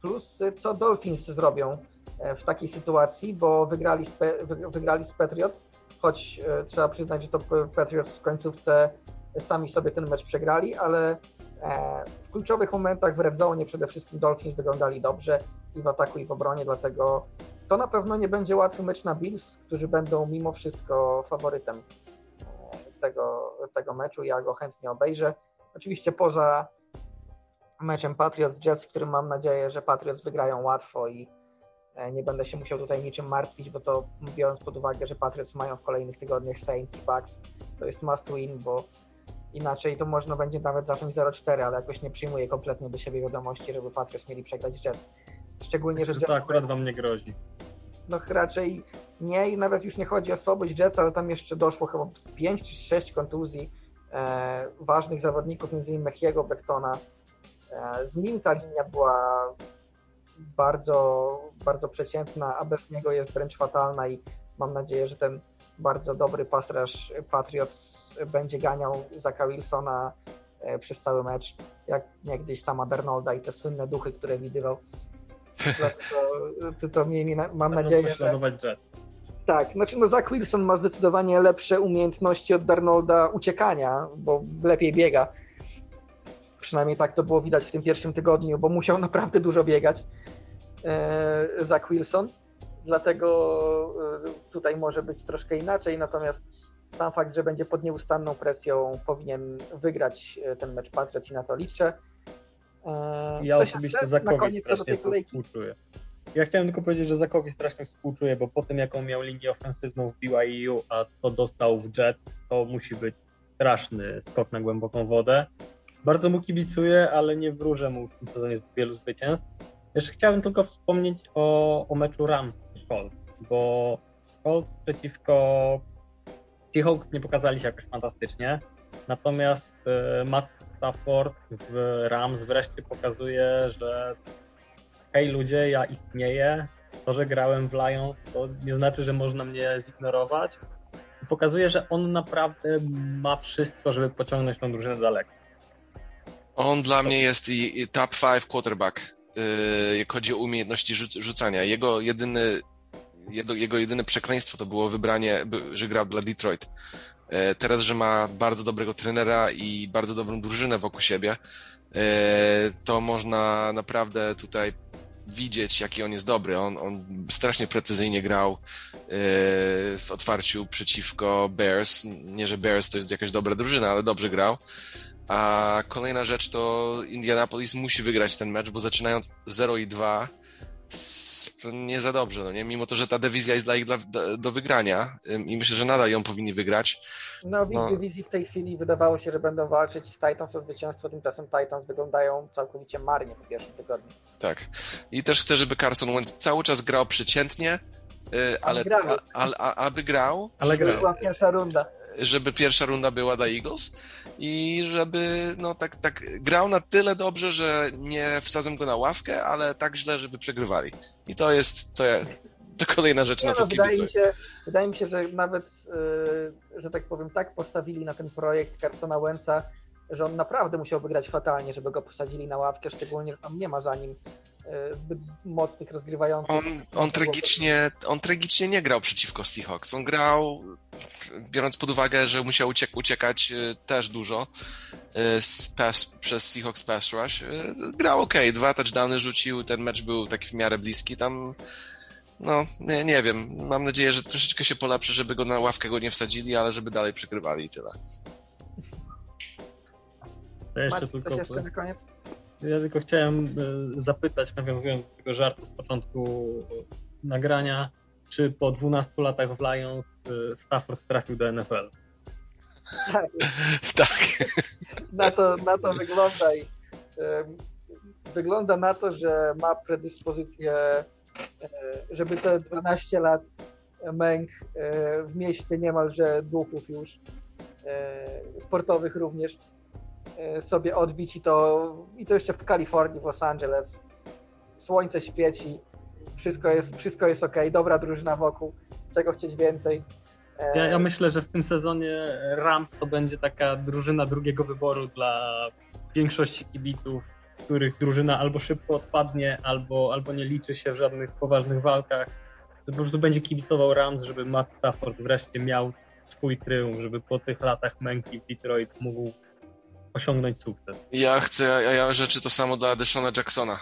Plus, 0.01 0.39
co 0.57 0.73
Dolphins 0.73 1.25
zrobią 1.25 1.77
e, 2.19 2.35
w 2.35 2.43
takiej 2.43 2.69
sytuacji, 2.69 3.33
bo 3.33 3.65
wygrali 3.65 4.05
z, 4.05 4.11
wygrali 4.71 5.05
z 5.05 5.13
Patriots, 5.13 5.65
choć 6.01 6.39
e, 6.47 6.63
trzeba 6.63 6.89
przyznać, 6.89 7.21
że 7.23 7.27
to 7.27 7.39
Patriots 7.75 8.17
w 8.17 8.21
końcówce 8.21 8.89
sami 9.39 9.69
sobie 9.69 9.91
ten 9.91 10.09
mecz 10.09 10.23
przegrali, 10.23 10.75
ale 10.75 11.17
e, 11.61 12.05
w 12.23 12.31
kluczowych 12.31 12.71
momentach 12.71 13.15
w 13.15 13.19
red 13.19 13.35
zone 13.35 13.65
przede 13.65 13.87
wszystkim 13.87 14.19
Dolphins 14.19 14.55
wyglądali 14.55 15.01
dobrze 15.01 15.39
i 15.75 15.81
w 15.81 15.87
ataku 15.87 16.19
i 16.19 16.25
w 16.25 16.31
obronie, 16.31 16.65
dlatego 16.65 17.25
to 17.67 17.77
na 17.77 17.87
pewno 17.87 18.17
nie 18.17 18.27
będzie 18.27 18.55
łatwy 18.55 18.83
mecz 18.83 19.03
na 19.03 19.15
Bills, 19.15 19.57
którzy 19.57 19.87
będą 19.87 20.25
mimo 20.25 20.51
wszystko 20.51 21.23
faworytem 21.23 21.75
tego, 23.01 23.53
tego 23.73 23.93
meczu. 23.93 24.23
Ja 24.23 24.41
go 24.41 24.53
chętnie 24.53 24.91
obejrzę. 24.91 25.33
Oczywiście 25.75 26.11
poza 26.11 26.67
meczem 27.81 28.15
Patriots 28.15 28.65
Jets, 28.65 28.85
w 28.85 28.87
którym 28.87 29.09
mam 29.09 29.27
nadzieję, 29.27 29.69
że 29.69 29.81
Patriots 29.81 30.23
wygrają 30.23 30.61
łatwo 30.61 31.07
i 31.07 31.27
e, 31.95 32.11
nie 32.11 32.23
będę 32.23 32.45
się 32.45 32.57
musiał 32.57 32.79
tutaj 32.79 33.03
niczym 33.03 33.29
martwić, 33.29 33.69
bo 33.69 33.79
to 33.79 34.03
biorąc 34.35 34.63
pod 34.63 34.77
uwagę, 34.77 35.07
że 35.07 35.15
Patriots 35.15 35.55
mają 35.55 35.75
w 35.75 35.81
kolejnych 35.81 36.17
tygodniach 36.17 36.57
Saints 36.57 36.95
i 36.95 36.99
Bucks, 36.99 37.39
to 37.79 37.85
jest 37.85 38.01
must 38.01 38.33
win, 38.33 38.59
bo 38.59 38.83
inaczej 39.53 39.97
to 39.97 40.05
można 40.05 40.35
będzie 40.35 40.59
nawet 40.59 40.85
zacząć 40.85 41.15
0-4, 41.15 41.61
ale 41.61 41.75
jakoś 41.75 42.01
nie 42.01 42.11
przyjmuję 42.11 42.47
kompletnie 42.47 42.89
do 42.89 42.97
siebie 42.97 43.21
wiadomości, 43.21 43.73
żeby 43.73 43.91
Patriots 43.91 44.29
mieli 44.29 44.43
przegrać 44.43 44.85
Jets. 44.85 45.07
Szczególnie, 45.63 45.99
Myślę, 45.99 46.13
że, 46.13 46.19
że 46.19 46.25
to 46.27 46.35
akurat 46.35 46.65
wam 46.65 46.85
nie 46.85 46.93
grozi 46.93 47.33
no 48.09 48.19
raczej 48.29 48.83
nie 49.21 49.49
i 49.49 49.57
nawet 49.57 49.83
już 49.83 49.97
nie 49.97 50.05
chodzi 50.05 50.33
o 50.33 50.37
słabość 50.37 50.79
Jetsa, 50.79 51.01
ale 51.01 51.11
tam 51.11 51.29
jeszcze 51.29 51.55
doszło 51.55 51.87
chyba 51.87 52.05
z 52.15 52.27
5 52.27 52.63
czy 52.63 52.75
6 52.75 53.13
kontuzji 53.13 53.71
e, 54.11 54.67
ważnych 54.79 55.21
zawodników, 55.21 55.73
między 55.73 55.89
innymi 55.89 56.03
Mechiego, 56.05 56.43
Bektona. 56.43 56.97
E, 57.71 58.07
z 58.07 58.15
nim 58.15 58.39
ta 58.39 58.53
linia 58.53 58.83
była 58.83 59.47
bardzo, 60.37 61.39
bardzo 61.65 61.89
przeciętna, 61.89 62.57
a 62.57 62.65
bez 62.65 62.89
niego 62.89 63.11
jest 63.11 63.31
wręcz 63.31 63.57
fatalna 63.57 64.07
i 64.07 64.21
mam 64.57 64.73
nadzieję, 64.73 65.07
że 65.07 65.15
ten 65.15 65.39
bardzo 65.79 66.15
dobry 66.15 66.45
pasraż 66.45 67.13
Patriots 67.31 68.13
będzie 68.31 68.59
ganiał 68.59 69.03
Zaka 69.17 69.47
Wilsona 69.47 70.11
e, 70.59 70.79
przez 70.79 70.99
cały 70.99 71.23
mecz, 71.23 71.55
jak 71.87 72.03
niegdyś 72.23 72.63
sama 72.63 72.85
Bernolda 72.85 73.33
i 73.33 73.41
te 73.41 73.51
słynne 73.51 73.87
duchy, 73.87 74.11
które 74.11 74.37
widywał. 74.37 74.77
To, 76.93 77.05
mam 77.53 77.75
nadzieję, 77.75 78.15
że... 78.15 78.39
Tak, 79.45 79.73
znaczy 79.73 79.99
no 79.99 80.07
Zach 80.07 80.31
Wilson 80.31 80.63
ma 80.63 80.77
zdecydowanie 80.77 81.39
lepsze 81.39 81.81
umiejętności 81.81 82.53
od 82.53 82.65
Darnolda 82.65 83.27
uciekania, 83.27 84.07
bo 84.17 84.43
lepiej 84.63 84.93
biega. 84.93 85.27
Przynajmniej 86.61 86.97
tak 86.97 87.13
to 87.13 87.23
było 87.23 87.41
widać 87.41 87.65
w 87.65 87.71
tym 87.71 87.81
pierwszym 87.81 88.13
tygodniu, 88.13 88.57
bo 88.57 88.69
musiał 88.69 88.97
naprawdę 88.97 89.39
dużo 89.39 89.63
biegać 89.63 90.05
e, 90.85 91.47
Zach 91.59 91.89
Wilson. 91.89 92.29
Dlatego 92.85 93.95
e, 94.25 94.51
tutaj 94.51 94.77
może 94.77 95.03
być 95.03 95.23
troszkę 95.23 95.57
inaczej, 95.57 95.97
natomiast 95.97 96.43
sam 96.97 97.11
fakt, 97.11 97.35
że 97.35 97.43
będzie 97.43 97.65
pod 97.65 97.83
nieustanną 97.83 98.35
presją 98.35 98.99
powinien 99.05 99.57
wygrać 99.73 100.39
e, 100.43 100.55
ten 100.55 100.73
mecz 100.73 100.89
Patriot 100.89 101.31
i 101.31 101.33
na 101.33 101.43
to 101.43 101.55
liczę. 101.55 101.93
Ja 103.41 103.57
osobiście 103.57 104.07
Zakowi 104.07 104.61
strasznie 104.61 104.97
współczuję. 105.23 105.75
Ja 106.35 106.45
chciałem 106.45 106.67
tylko 106.67 106.81
powiedzieć, 106.81 107.07
że 107.07 107.17
Zakowi 107.17 107.51
strasznie 107.51 107.85
współczuję, 107.85 108.35
bo 108.35 108.47
po 108.47 108.63
tym 108.63 108.77
jaką 108.77 109.01
miał 109.01 109.21
linię 109.21 109.51
ofensywną 109.51 110.11
w 110.11 110.19
BYU, 110.19 110.83
a 110.89 111.05
co 111.21 111.31
dostał 111.31 111.79
w 111.79 111.97
Jet, 111.97 112.17
to 112.49 112.65
musi 112.65 112.95
być 112.95 113.15
straszny 113.55 114.21
skok 114.21 114.51
na 114.51 114.61
głęboką 114.61 115.05
wodę. 115.05 115.45
Bardzo 116.05 116.29
mu 116.29 116.41
kibicuję, 116.41 117.11
ale 117.11 117.35
nie 117.35 117.51
wróżę 117.51 117.89
mu 117.89 118.07
w 118.07 118.13
tym 118.13 118.27
sezonie 118.27 118.57
wielu 118.77 118.93
zwycięstw. 118.93 119.47
Jeszcze 119.95 120.11
chciałem 120.11 120.41
tylko 120.41 120.63
wspomnieć 120.63 121.17
o, 121.35 121.87
o 121.87 121.95
meczu 121.95 122.27
Rams 122.27 122.59
i 122.75 122.87
Colts, 122.87 123.15
bo 123.49 123.97
Colts 124.43 124.71
przeciwko 124.85 125.81
Seahawks 126.73 127.11
nie 127.11 127.19
pokazali 127.19 127.59
się 127.59 127.67
jakoś 127.67 127.85
fantastycznie, 127.85 128.59
natomiast 129.07 129.69
e, 129.85 130.23
Matt 130.25 130.47
Stafford 130.77 131.33
w 131.51 132.05
Rams 132.07 132.43
wreszcie 132.43 132.81
pokazuje, 132.81 133.69
że 133.79 134.15
hej 135.13 135.29
ludzie, 135.29 135.69
ja 135.69 135.85
istnieję. 135.85 136.65
To, 137.05 137.13
że 137.13 137.25
grałem 137.25 137.69
w 137.69 137.73
Lions, 137.73 138.17
to 138.33 138.47
nie 138.65 138.75
znaczy, 138.75 139.03
że 139.03 139.13
można 139.13 139.45
mnie 139.45 139.69
zignorować. 139.85 140.59
pokazuje, 141.29 141.69
że 141.69 141.89
on 141.89 142.11
naprawdę 142.11 142.77
ma 143.21 143.37
wszystko, 143.37 143.91
żeby 143.91 144.09
pociągnąć 144.09 144.57
tą 144.57 144.71
drużynę 144.71 144.99
daleko. 144.99 145.31
On 146.55 146.81
dla 146.81 147.03
mnie 147.03 147.21
jest 147.21 147.49
i, 147.49 147.81
i 147.81 147.87
top 147.87 148.11
5 148.21 148.45
quarterback, 148.45 149.15
yy, 149.35 149.97
jak 149.97 150.13
chodzi 150.13 150.33
o 150.33 150.37
umiejętności 150.37 150.95
rzuc 150.95 151.13
rzucania. 151.13 151.63
Jego 151.63 152.01
jedyny, 152.01 152.61
jego, 153.29 153.77
jedyne 153.77 154.03
przekleństwo 154.03 154.57
to 154.57 154.65
było 154.65 154.89
wybranie, 154.89 155.45
że 155.71 155.87
grał 155.87 156.05
dla 156.05 156.21
Detroit. 156.21 156.69
Yy, 157.31 157.55
teraz, 157.55 157.81
że 157.81 157.93
ma 157.93 158.27
bardzo 158.27 158.63
dobrego 158.63 158.93
trenera 158.93 159.51
i 159.51 159.87
bardzo 159.87 160.15
dobrą 160.15 160.41
drużynę 160.41 160.77
wokół 160.77 161.01
siebie, 161.01 161.37
yy, 161.95 162.01
to 162.83 163.01
można 163.01 163.73
naprawdę 163.73 164.35
tutaj 164.35 164.73
widzieć, 165.27 165.81
jaki 165.81 166.03
on 166.03 166.11
jest 166.11 166.25
dobry. 166.25 166.59
On, 166.59 166.77
on 166.77 167.05
strasznie 167.29 167.67
precyzyjnie 167.67 168.21
grał 168.21 168.51
yy, 168.51 169.07
w 169.99 170.07
otwarciu 170.09 170.65
przeciwko 170.65 171.49
Bears. 171.49 172.03
Nie, 172.23 172.47
że 172.47 172.57
Bears 172.57 172.89
to 172.89 172.97
jest 172.97 173.11
jakaś 173.11 173.31
dobra 173.31 173.55
drużyna, 173.55 173.89
ale 173.89 174.03
dobrze 174.03 174.29
grał. 174.29 174.57
A 175.27 175.83
kolejna 175.87 176.25
rzecz 176.25 176.49
to 176.49 176.95
Indianapolis 177.07 177.73
musi 177.73 178.03
wygrać 178.03 178.35
ten 178.35 178.49
mecz, 178.49 178.69
bo 178.69 178.79
zaczynając 178.79 179.31
0 179.47 179.77
i 179.77 179.87
2 179.87 180.27
to 181.61 181.71
nie 181.71 182.01
za 182.01 182.13
dobrze, 182.13 182.43
no 182.43 182.51
nie? 182.51 182.63
Mimo 182.63 182.85
to, 182.85 182.95
że 182.95 183.07
ta 183.07 183.19
dywizja 183.19 183.53
jest 183.53 183.65
dla 183.65 183.75
ich 183.75 183.85
dla, 183.85 183.97
do, 183.97 184.37
do, 184.37 184.51
wygrania 184.51 185.17
i 185.45 185.57
myślę, 185.57 185.77
że 185.77 185.85
nadal 185.85 186.09
ją 186.09 186.23
powinni 186.23 186.53
wygrać. 186.53 187.01
No 187.43 187.65
w 187.65 187.71
ich 187.71 187.75
no. 187.75 187.89
dywizji 187.89 188.23
w 188.23 188.27
tej 188.27 188.45
chwili 188.45 188.77
wydawało 188.77 189.17
się, 189.17 189.31
że 189.31 189.39
będą 189.39 189.67
walczyć 189.67 190.07
z 190.07 190.13
Titans 190.13 190.55
o 190.55 190.61
zwycięstwo, 190.61 191.09
tymczasem 191.09 191.45
Titans 191.45 191.85
wyglądają 191.85 192.47
całkowicie 192.51 192.99
marnie 192.99 193.35
po 193.35 193.43
pierwszym 193.43 193.73
tygodniu. 193.73 194.09
Tak. 194.39 194.65
I 195.11 195.23
też 195.23 195.41
chcę, 195.41 195.57
żeby 195.57 195.75
Carson 195.75 196.13
Wentz 196.13 196.37
cały 196.37 196.63
czas 196.63 196.81
grał 196.81 197.05
przeciętnie, 197.05 197.79
y, 198.33 198.61
ale, 198.61 198.83
ale 198.93 199.17
a, 199.33 199.51
a, 199.57 199.75
aby 199.75 200.03
grał. 200.03 200.49
Ale 200.59 200.77
grał. 200.77 200.97
była 200.97 201.13
pierwsza 201.13 201.51
runda 201.51 201.85
żeby 202.17 202.53
pierwsza 202.53 202.85
runda 202.85 203.11
była 203.11 203.37
dla 203.37 203.47
Eagles 203.47 203.91
i 204.39 204.83
żeby 204.91 205.55
no 205.57 205.75
tak, 205.75 205.95
tak 205.95 206.23
grał 206.39 206.67
na 206.67 206.81
tyle 206.81 207.15
dobrze, 207.15 207.51
że 207.51 207.89
nie 207.97 208.41
wsadzę 208.41 208.75
go 208.75 208.85
na 208.85 208.95
ławkę, 208.95 209.43
ale 209.43 209.75
tak 209.75 209.95
źle, 209.95 210.19
żeby 210.19 210.37
przegrywali. 210.37 210.91
I 211.27 211.35
to 211.35 211.51
jest 211.51 211.93
to, 211.93 212.05
ja, 212.05 212.19
to 212.77 212.85
kolejna 212.95 213.25
rzecz, 213.25 213.43
nie, 213.43 213.49
na 213.49 213.55
co 213.55 213.61
no, 213.61 213.67
wydaje 213.67 214.01
mi, 214.01 214.09
się, 214.09 214.33
wydaje 214.65 214.87
mi 214.87 214.95
się, 214.95 215.07
że 215.07 215.27
nawet, 215.27 215.71
yy, 216.73 216.81
że 216.81 216.89
tak 216.89 217.03
powiem, 217.03 217.29
tak 217.29 217.55
postawili 217.55 218.05
na 218.05 218.13
ten 218.13 218.29
projekt 218.29 218.81
Carsona 218.81 219.19
Wentza, 219.19 219.63
że 220.09 220.25
on 220.25 220.35
naprawdę 220.35 220.77
musiałby 220.77 221.09
grać 221.09 221.29
fatalnie, 221.29 221.73
żeby 221.73 221.91
go 221.91 222.01
posadzili 222.01 222.47
na 222.47 222.57
ławkę, 222.57 222.89
szczególnie, 222.89 223.31
że 223.31 223.37
tam 223.37 223.59
nie 223.59 223.69
ma 223.69 223.81
za 223.81 223.95
nim 223.95 224.15
E, 224.65 224.95
zbyt 224.95 225.19
mocnych 225.45 225.91
rozgrywających. 225.91 226.55
On, 226.55 226.81
on, 226.95 227.11
tragicznie, 227.11 227.91
on 228.05 228.19
tragicznie 228.19 228.67
nie 228.67 228.81
grał 228.81 229.01
przeciwko 229.01 229.43
Seahawks. 229.43 229.93
On 229.93 230.03
grał, 230.03 230.63
biorąc 231.51 231.77
pod 231.77 231.89
uwagę, 231.89 232.27
że 232.27 232.43
musiał 232.43 232.69
uciek 232.69 232.97
uciekać 232.97 233.51
e, 233.51 233.75
też 233.75 234.09
dużo 234.09 234.47
e, 235.13 235.39
pass, 235.77 236.05
przez 236.05 236.51
Seahawks 236.51 236.83
pass 236.83 237.13
rush. 237.13 237.43
Grał 237.93 238.21
ok, 238.21 238.33
dwa 238.53 238.73
touchdowny 238.73 239.19
rzucił, 239.19 239.63
ten 239.63 239.81
mecz 239.81 240.01
był 240.01 240.27
taki 240.27 240.47
w 240.47 240.53
miarę 240.53 240.77
bliski. 240.77 241.17
Tam 241.17 241.53
no, 242.39 242.65
nie, 242.79 243.05
nie 243.05 243.23
wiem. 243.23 243.67
Mam 243.67 243.83
nadzieję, 243.83 244.13
że 244.13 244.23
troszeczkę 244.23 244.65
się 244.65 244.75
polepszy, 244.75 245.13
żeby 245.13 245.35
go 245.35 245.45
na 245.45 245.59
ławkę 245.59 245.89
go 245.89 245.99
nie 245.99 246.11
wsadzili, 246.11 246.55
ale 246.55 246.71
żeby 246.71 246.91
dalej 246.91 247.13
przykrywali 247.13 247.65
i 247.65 247.69
tyle. 247.69 247.91
To 250.75 250.81
jeszcze 250.81 251.01
Macie 251.01 251.11
tylko... 251.11 251.29
coś 251.29 251.37
jeszcze 251.37 251.61
na 251.61 251.69
koniec? 251.69 251.97
Ja 252.61 252.79
tylko 252.79 252.99
chciałem 252.99 253.45
e, 253.45 254.01
zapytać, 254.01 254.55
nawiązując 254.55 255.03
do 255.03 255.15
tego 255.17 255.33
żartu 255.33 255.65
z 255.65 255.69
początku 255.69 256.49
nagrania, 257.23 257.89
czy 258.29 258.51
po 258.51 258.71
12 258.71 259.11
latach 259.17 259.57
w 259.57 259.59
Lions 259.59 260.05
e, 260.05 260.55
Stafford 260.55 261.07
trafił 261.07 261.35
do 261.35 261.51
NFL? 261.51 261.89
Tak. 263.11 263.25
tak. 263.95 264.09
Na 265.13 265.31
to, 265.31 265.55
na 265.55 265.77
to 265.77 265.93
wygląda 265.93 266.55
i 266.55 266.65
wygląda 268.33 268.77
na 268.77 268.93
to, 268.93 269.11
że 269.11 269.53
ma 269.61 269.75
predyspozycję, 269.75 270.73
e, 270.73 271.05
żeby 272.11 272.37
te 272.37 272.59
12 272.59 273.19
lat 273.19 273.41
męk 274.13 274.49
w 275.25 275.35
mieście 275.35 275.77
niemalże 275.77 276.43
duchów 276.43 276.89
już, 276.89 277.19
sportowych 278.59 279.15
również, 279.15 279.57
E, 279.57 279.74
sobie 280.59 280.95
odbić 280.95 281.35
i 281.35 281.41
to, 281.41 282.07
i 282.17 282.25
to 282.25 282.33
jeszcze 282.33 282.53
w 282.53 282.65
Kalifornii, 282.65 283.19
w 283.19 283.23
Los 283.23 283.43
Angeles. 283.43 283.99
Słońce 284.77 285.21
świeci, 285.21 285.79
wszystko 286.35 286.69
jest, 286.69 286.95
wszystko 286.97 287.27
jest 287.27 287.43
ok, 287.43 287.55
dobra 287.71 287.99
drużyna 287.99 288.35
wokół, 288.35 288.73
czego 289.13 289.31
chcieć 289.31 289.55
więcej. 289.55 290.03
E, 290.59 290.77
ja, 290.77 290.85
ja 290.85 290.99
myślę, 290.99 291.29
że 291.31 291.41
w 291.41 291.47
tym 291.47 291.63
sezonie 291.63 292.25
Rams 292.57 292.91
to 292.99 293.05
będzie 293.05 293.37
taka 293.37 293.75
drużyna 293.75 294.25
drugiego 294.25 294.63
wyboru 294.63 295.07
dla 295.07 295.51
większości 296.15 296.65
kibiców, 296.65 297.23
których 297.57 297.97
drużyna 297.97 298.39
albo 298.39 298.59
szybko 298.59 298.95
odpadnie, 298.95 299.57
albo, 299.63 300.09
albo 300.13 300.33
nie 300.33 300.45
liczy 300.45 300.75
się 300.75 300.91
w 300.91 300.95
żadnych 300.95 301.31
poważnych 301.31 301.81
walkach. 301.81 302.27
To 302.85 302.91
po 302.91 302.97
prostu 302.97 303.19
będzie 303.19 303.41
kibicował 303.41 303.93
Rams, 303.93 304.23
żeby 304.23 304.45
Matt 304.45 304.73
Stafford 304.77 305.21
wreszcie 305.21 305.59
miał 305.59 305.93
swój 306.27 306.57
triumf, 306.57 306.99
żeby 306.99 307.21
po 307.21 307.39
tych 307.39 307.61
latach 307.61 308.01
męki 308.01 308.39
w 308.39 308.45
Detroit 308.45 309.01
mógł 309.01 309.31
osiągnąć 310.15 310.61
sukces. 310.61 310.95
Ja 311.11 311.39
chcę, 311.39 311.63
ja, 311.63 311.91
ja 311.91 312.13
rzeczy 312.13 312.41
to 312.41 312.49
samo 312.49 312.77
dla 312.77 312.95
Deshona 312.95 313.31
Jacksona, 313.37 313.79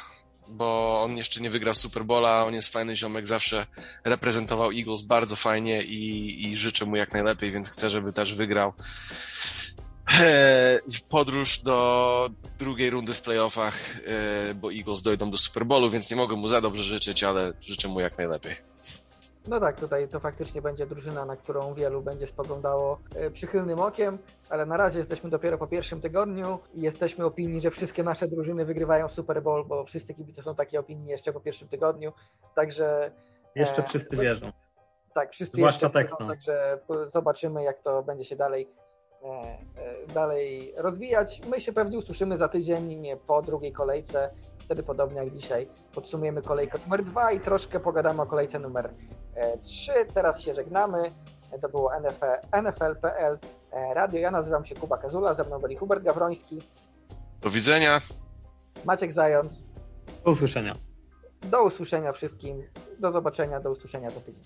bo 0.47 1.01
on 1.03 1.17
jeszcze 1.17 1.41
nie 1.41 1.49
wygrał 1.49 1.75
Superbola, 1.75 2.45
on 2.45 2.53
jest 2.53 2.69
fajny 2.69 2.95
ziomek, 2.95 3.27
zawsze 3.27 3.65
reprezentował 4.05 4.71
Eagles 4.71 5.01
bardzo 5.01 5.35
fajnie 5.35 5.83
i, 5.83 6.43
i 6.51 6.57
życzę 6.57 6.85
mu 6.85 6.95
jak 6.95 7.13
najlepiej, 7.13 7.51
więc 7.51 7.69
chcę, 7.69 7.89
żeby 7.89 8.13
też 8.13 8.33
wygrał 8.33 8.73
w 10.93 11.03
podróż 11.09 11.59
do 11.59 12.29
drugiej 12.59 12.89
rundy 12.89 13.13
w 13.13 13.21
playoffach, 13.21 13.75
e, 14.05 14.53
bo 14.53 14.73
Eagles 14.73 15.01
dojdą 15.01 15.31
do 15.31 15.37
Superbolu, 15.37 15.89
więc 15.89 16.11
nie 16.11 16.17
mogę 16.17 16.35
mu 16.35 16.47
za 16.47 16.61
dobrze 16.61 16.83
życzyć, 16.83 17.23
ale 17.23 17.53
życzę 17.61 17.87
mu 17.87 17.99
jak 17.99 18.17
najlepiej. 18.17 18.55
No 19.47 19.59
tak, 19.59 19.79
tutaj 19.79 20.07
to 20.07 20.19
faktycznie 20.19 20.61
będzie 20.61 20.87
drużyna, 20.87 21.25
na 21.25 21.35
którą 21.35 21.73
wielu 21.73 22.01
będzie 22.01 22.27
spoglądało 22.27 22.99
e, 23.15 23.31
przychylnym 23.31 23.79
okiem, 23.79 24.17
ale 24.49 24.65
na 24.65 24.77
razie 24.77 24.99
jesteśmy 24.99 25.29
dopiero 25.29 25.57
po 25.57 25.67
pierwszym 25.67 26.01
tygodniu 26.01 26.59
i 26.73 26.81
jesteśmy 26.81 27.25
opinii, 27.25 27.61
że 27.61 27.71
wszystkie 27.71 28.03
nasze 28.03 28.27
drużyny 28.27 28.65
wygrywają 28.65 29.09
Super 29.09 29.43
Bowl, 29.43 29.65
bo 29.65 29.85
wszyscy 29.85 30.13
kibice 30.13 30.41
są 30.41 30.55
takiej 30.55 30.79
opinii 30.79 31.09
jeszcze 31.09 31.33
po 31.33 31.39
pierwszym 31.39 31.67
tygodniu, 31.67 32.13
także... 32.55 33.11
Jeszcze 33.55 33.83
e, 33.83 33.87
wszyscy 33.87 34.17
wierzą. 34.17 34.51
Tak, 35.13 35.31
wszyscy 35.31 35.57
Zwłaszcza 35.57 35.87
jeszcze 35.87 36.03
wierzą, 36.03 36.27
także 36.27 36.79
zobaczymy 37.05 37.63
jak 37.63 37.81
to 37.81 38.03
będzie 38.03 38.23
się 38.23 38.35
dalej 38.35 38.69
e, 39.23 39.57
dalej 40.13 40.73
rozwijać. 40.77 41.41
My 41.49 41.61
się 41.61 41.73
pewnie 41.73 41.97
usłyszymy 41.97 42.37
za 42.37 42.47
tydzień, 42.47 42.95
nie 42.95 43.17
po 43.17 43.41
drugiej 43.41 43.71
kolejce, 43.71 44.29
wtedy 44.59 44.83
podobnie 44.83 45.17
jak 45.17 45.33
dzisiaj 45.33 45.67
podsumujemy 45.95 46.41
kolejkę 46.41 46.79
numer 46.85 47.03
dwa 47.03 47.31
i 47.31 47.39
troszkę 47.39 47.79
pogadamy 47.79 48.21
o 48.21 48.25
kolejce 48.25 48.59
numer 48.59 48.93
3. 49.61 49.93
Teraz 50.13 50.41
się 50.41 50.53
żegnamy. 50.53 51.03
To 51.61 51.69
było 51.69 51.91
NFL.pl 52.61 53.39
e, 53.71 53.93
Radio. 53.93 54.19
Ja 54.19 54.31
nazywam 54.31 54.65
się 54.65 54.75
Kuba 54.75 54.97
Kazula, 54.97 55.33
ze 55.33 55.43
mną 55.43 55.59
byli 55.59 55.75
Hubert 55.75 56.03
Gawroński. 56.03 56.61
Do 57.41 57.49
widzenia. 57.49 58.01
Maciek 58.85 59.13
Zając. 59.13 59.63
Do 60.25 60.31
usłyszenia. 60.31 60.73
Do 61.41 61.63
usłyszenia 61.63 62.11
wszystkim. 62.11 62.63
Do 62.99 63.11
zobaczenia, 63.11 63.59
do 63.59 63.71
usłyszenia 63.71 64.09
za 64.09 64.19
tydzień. 64.19 64.43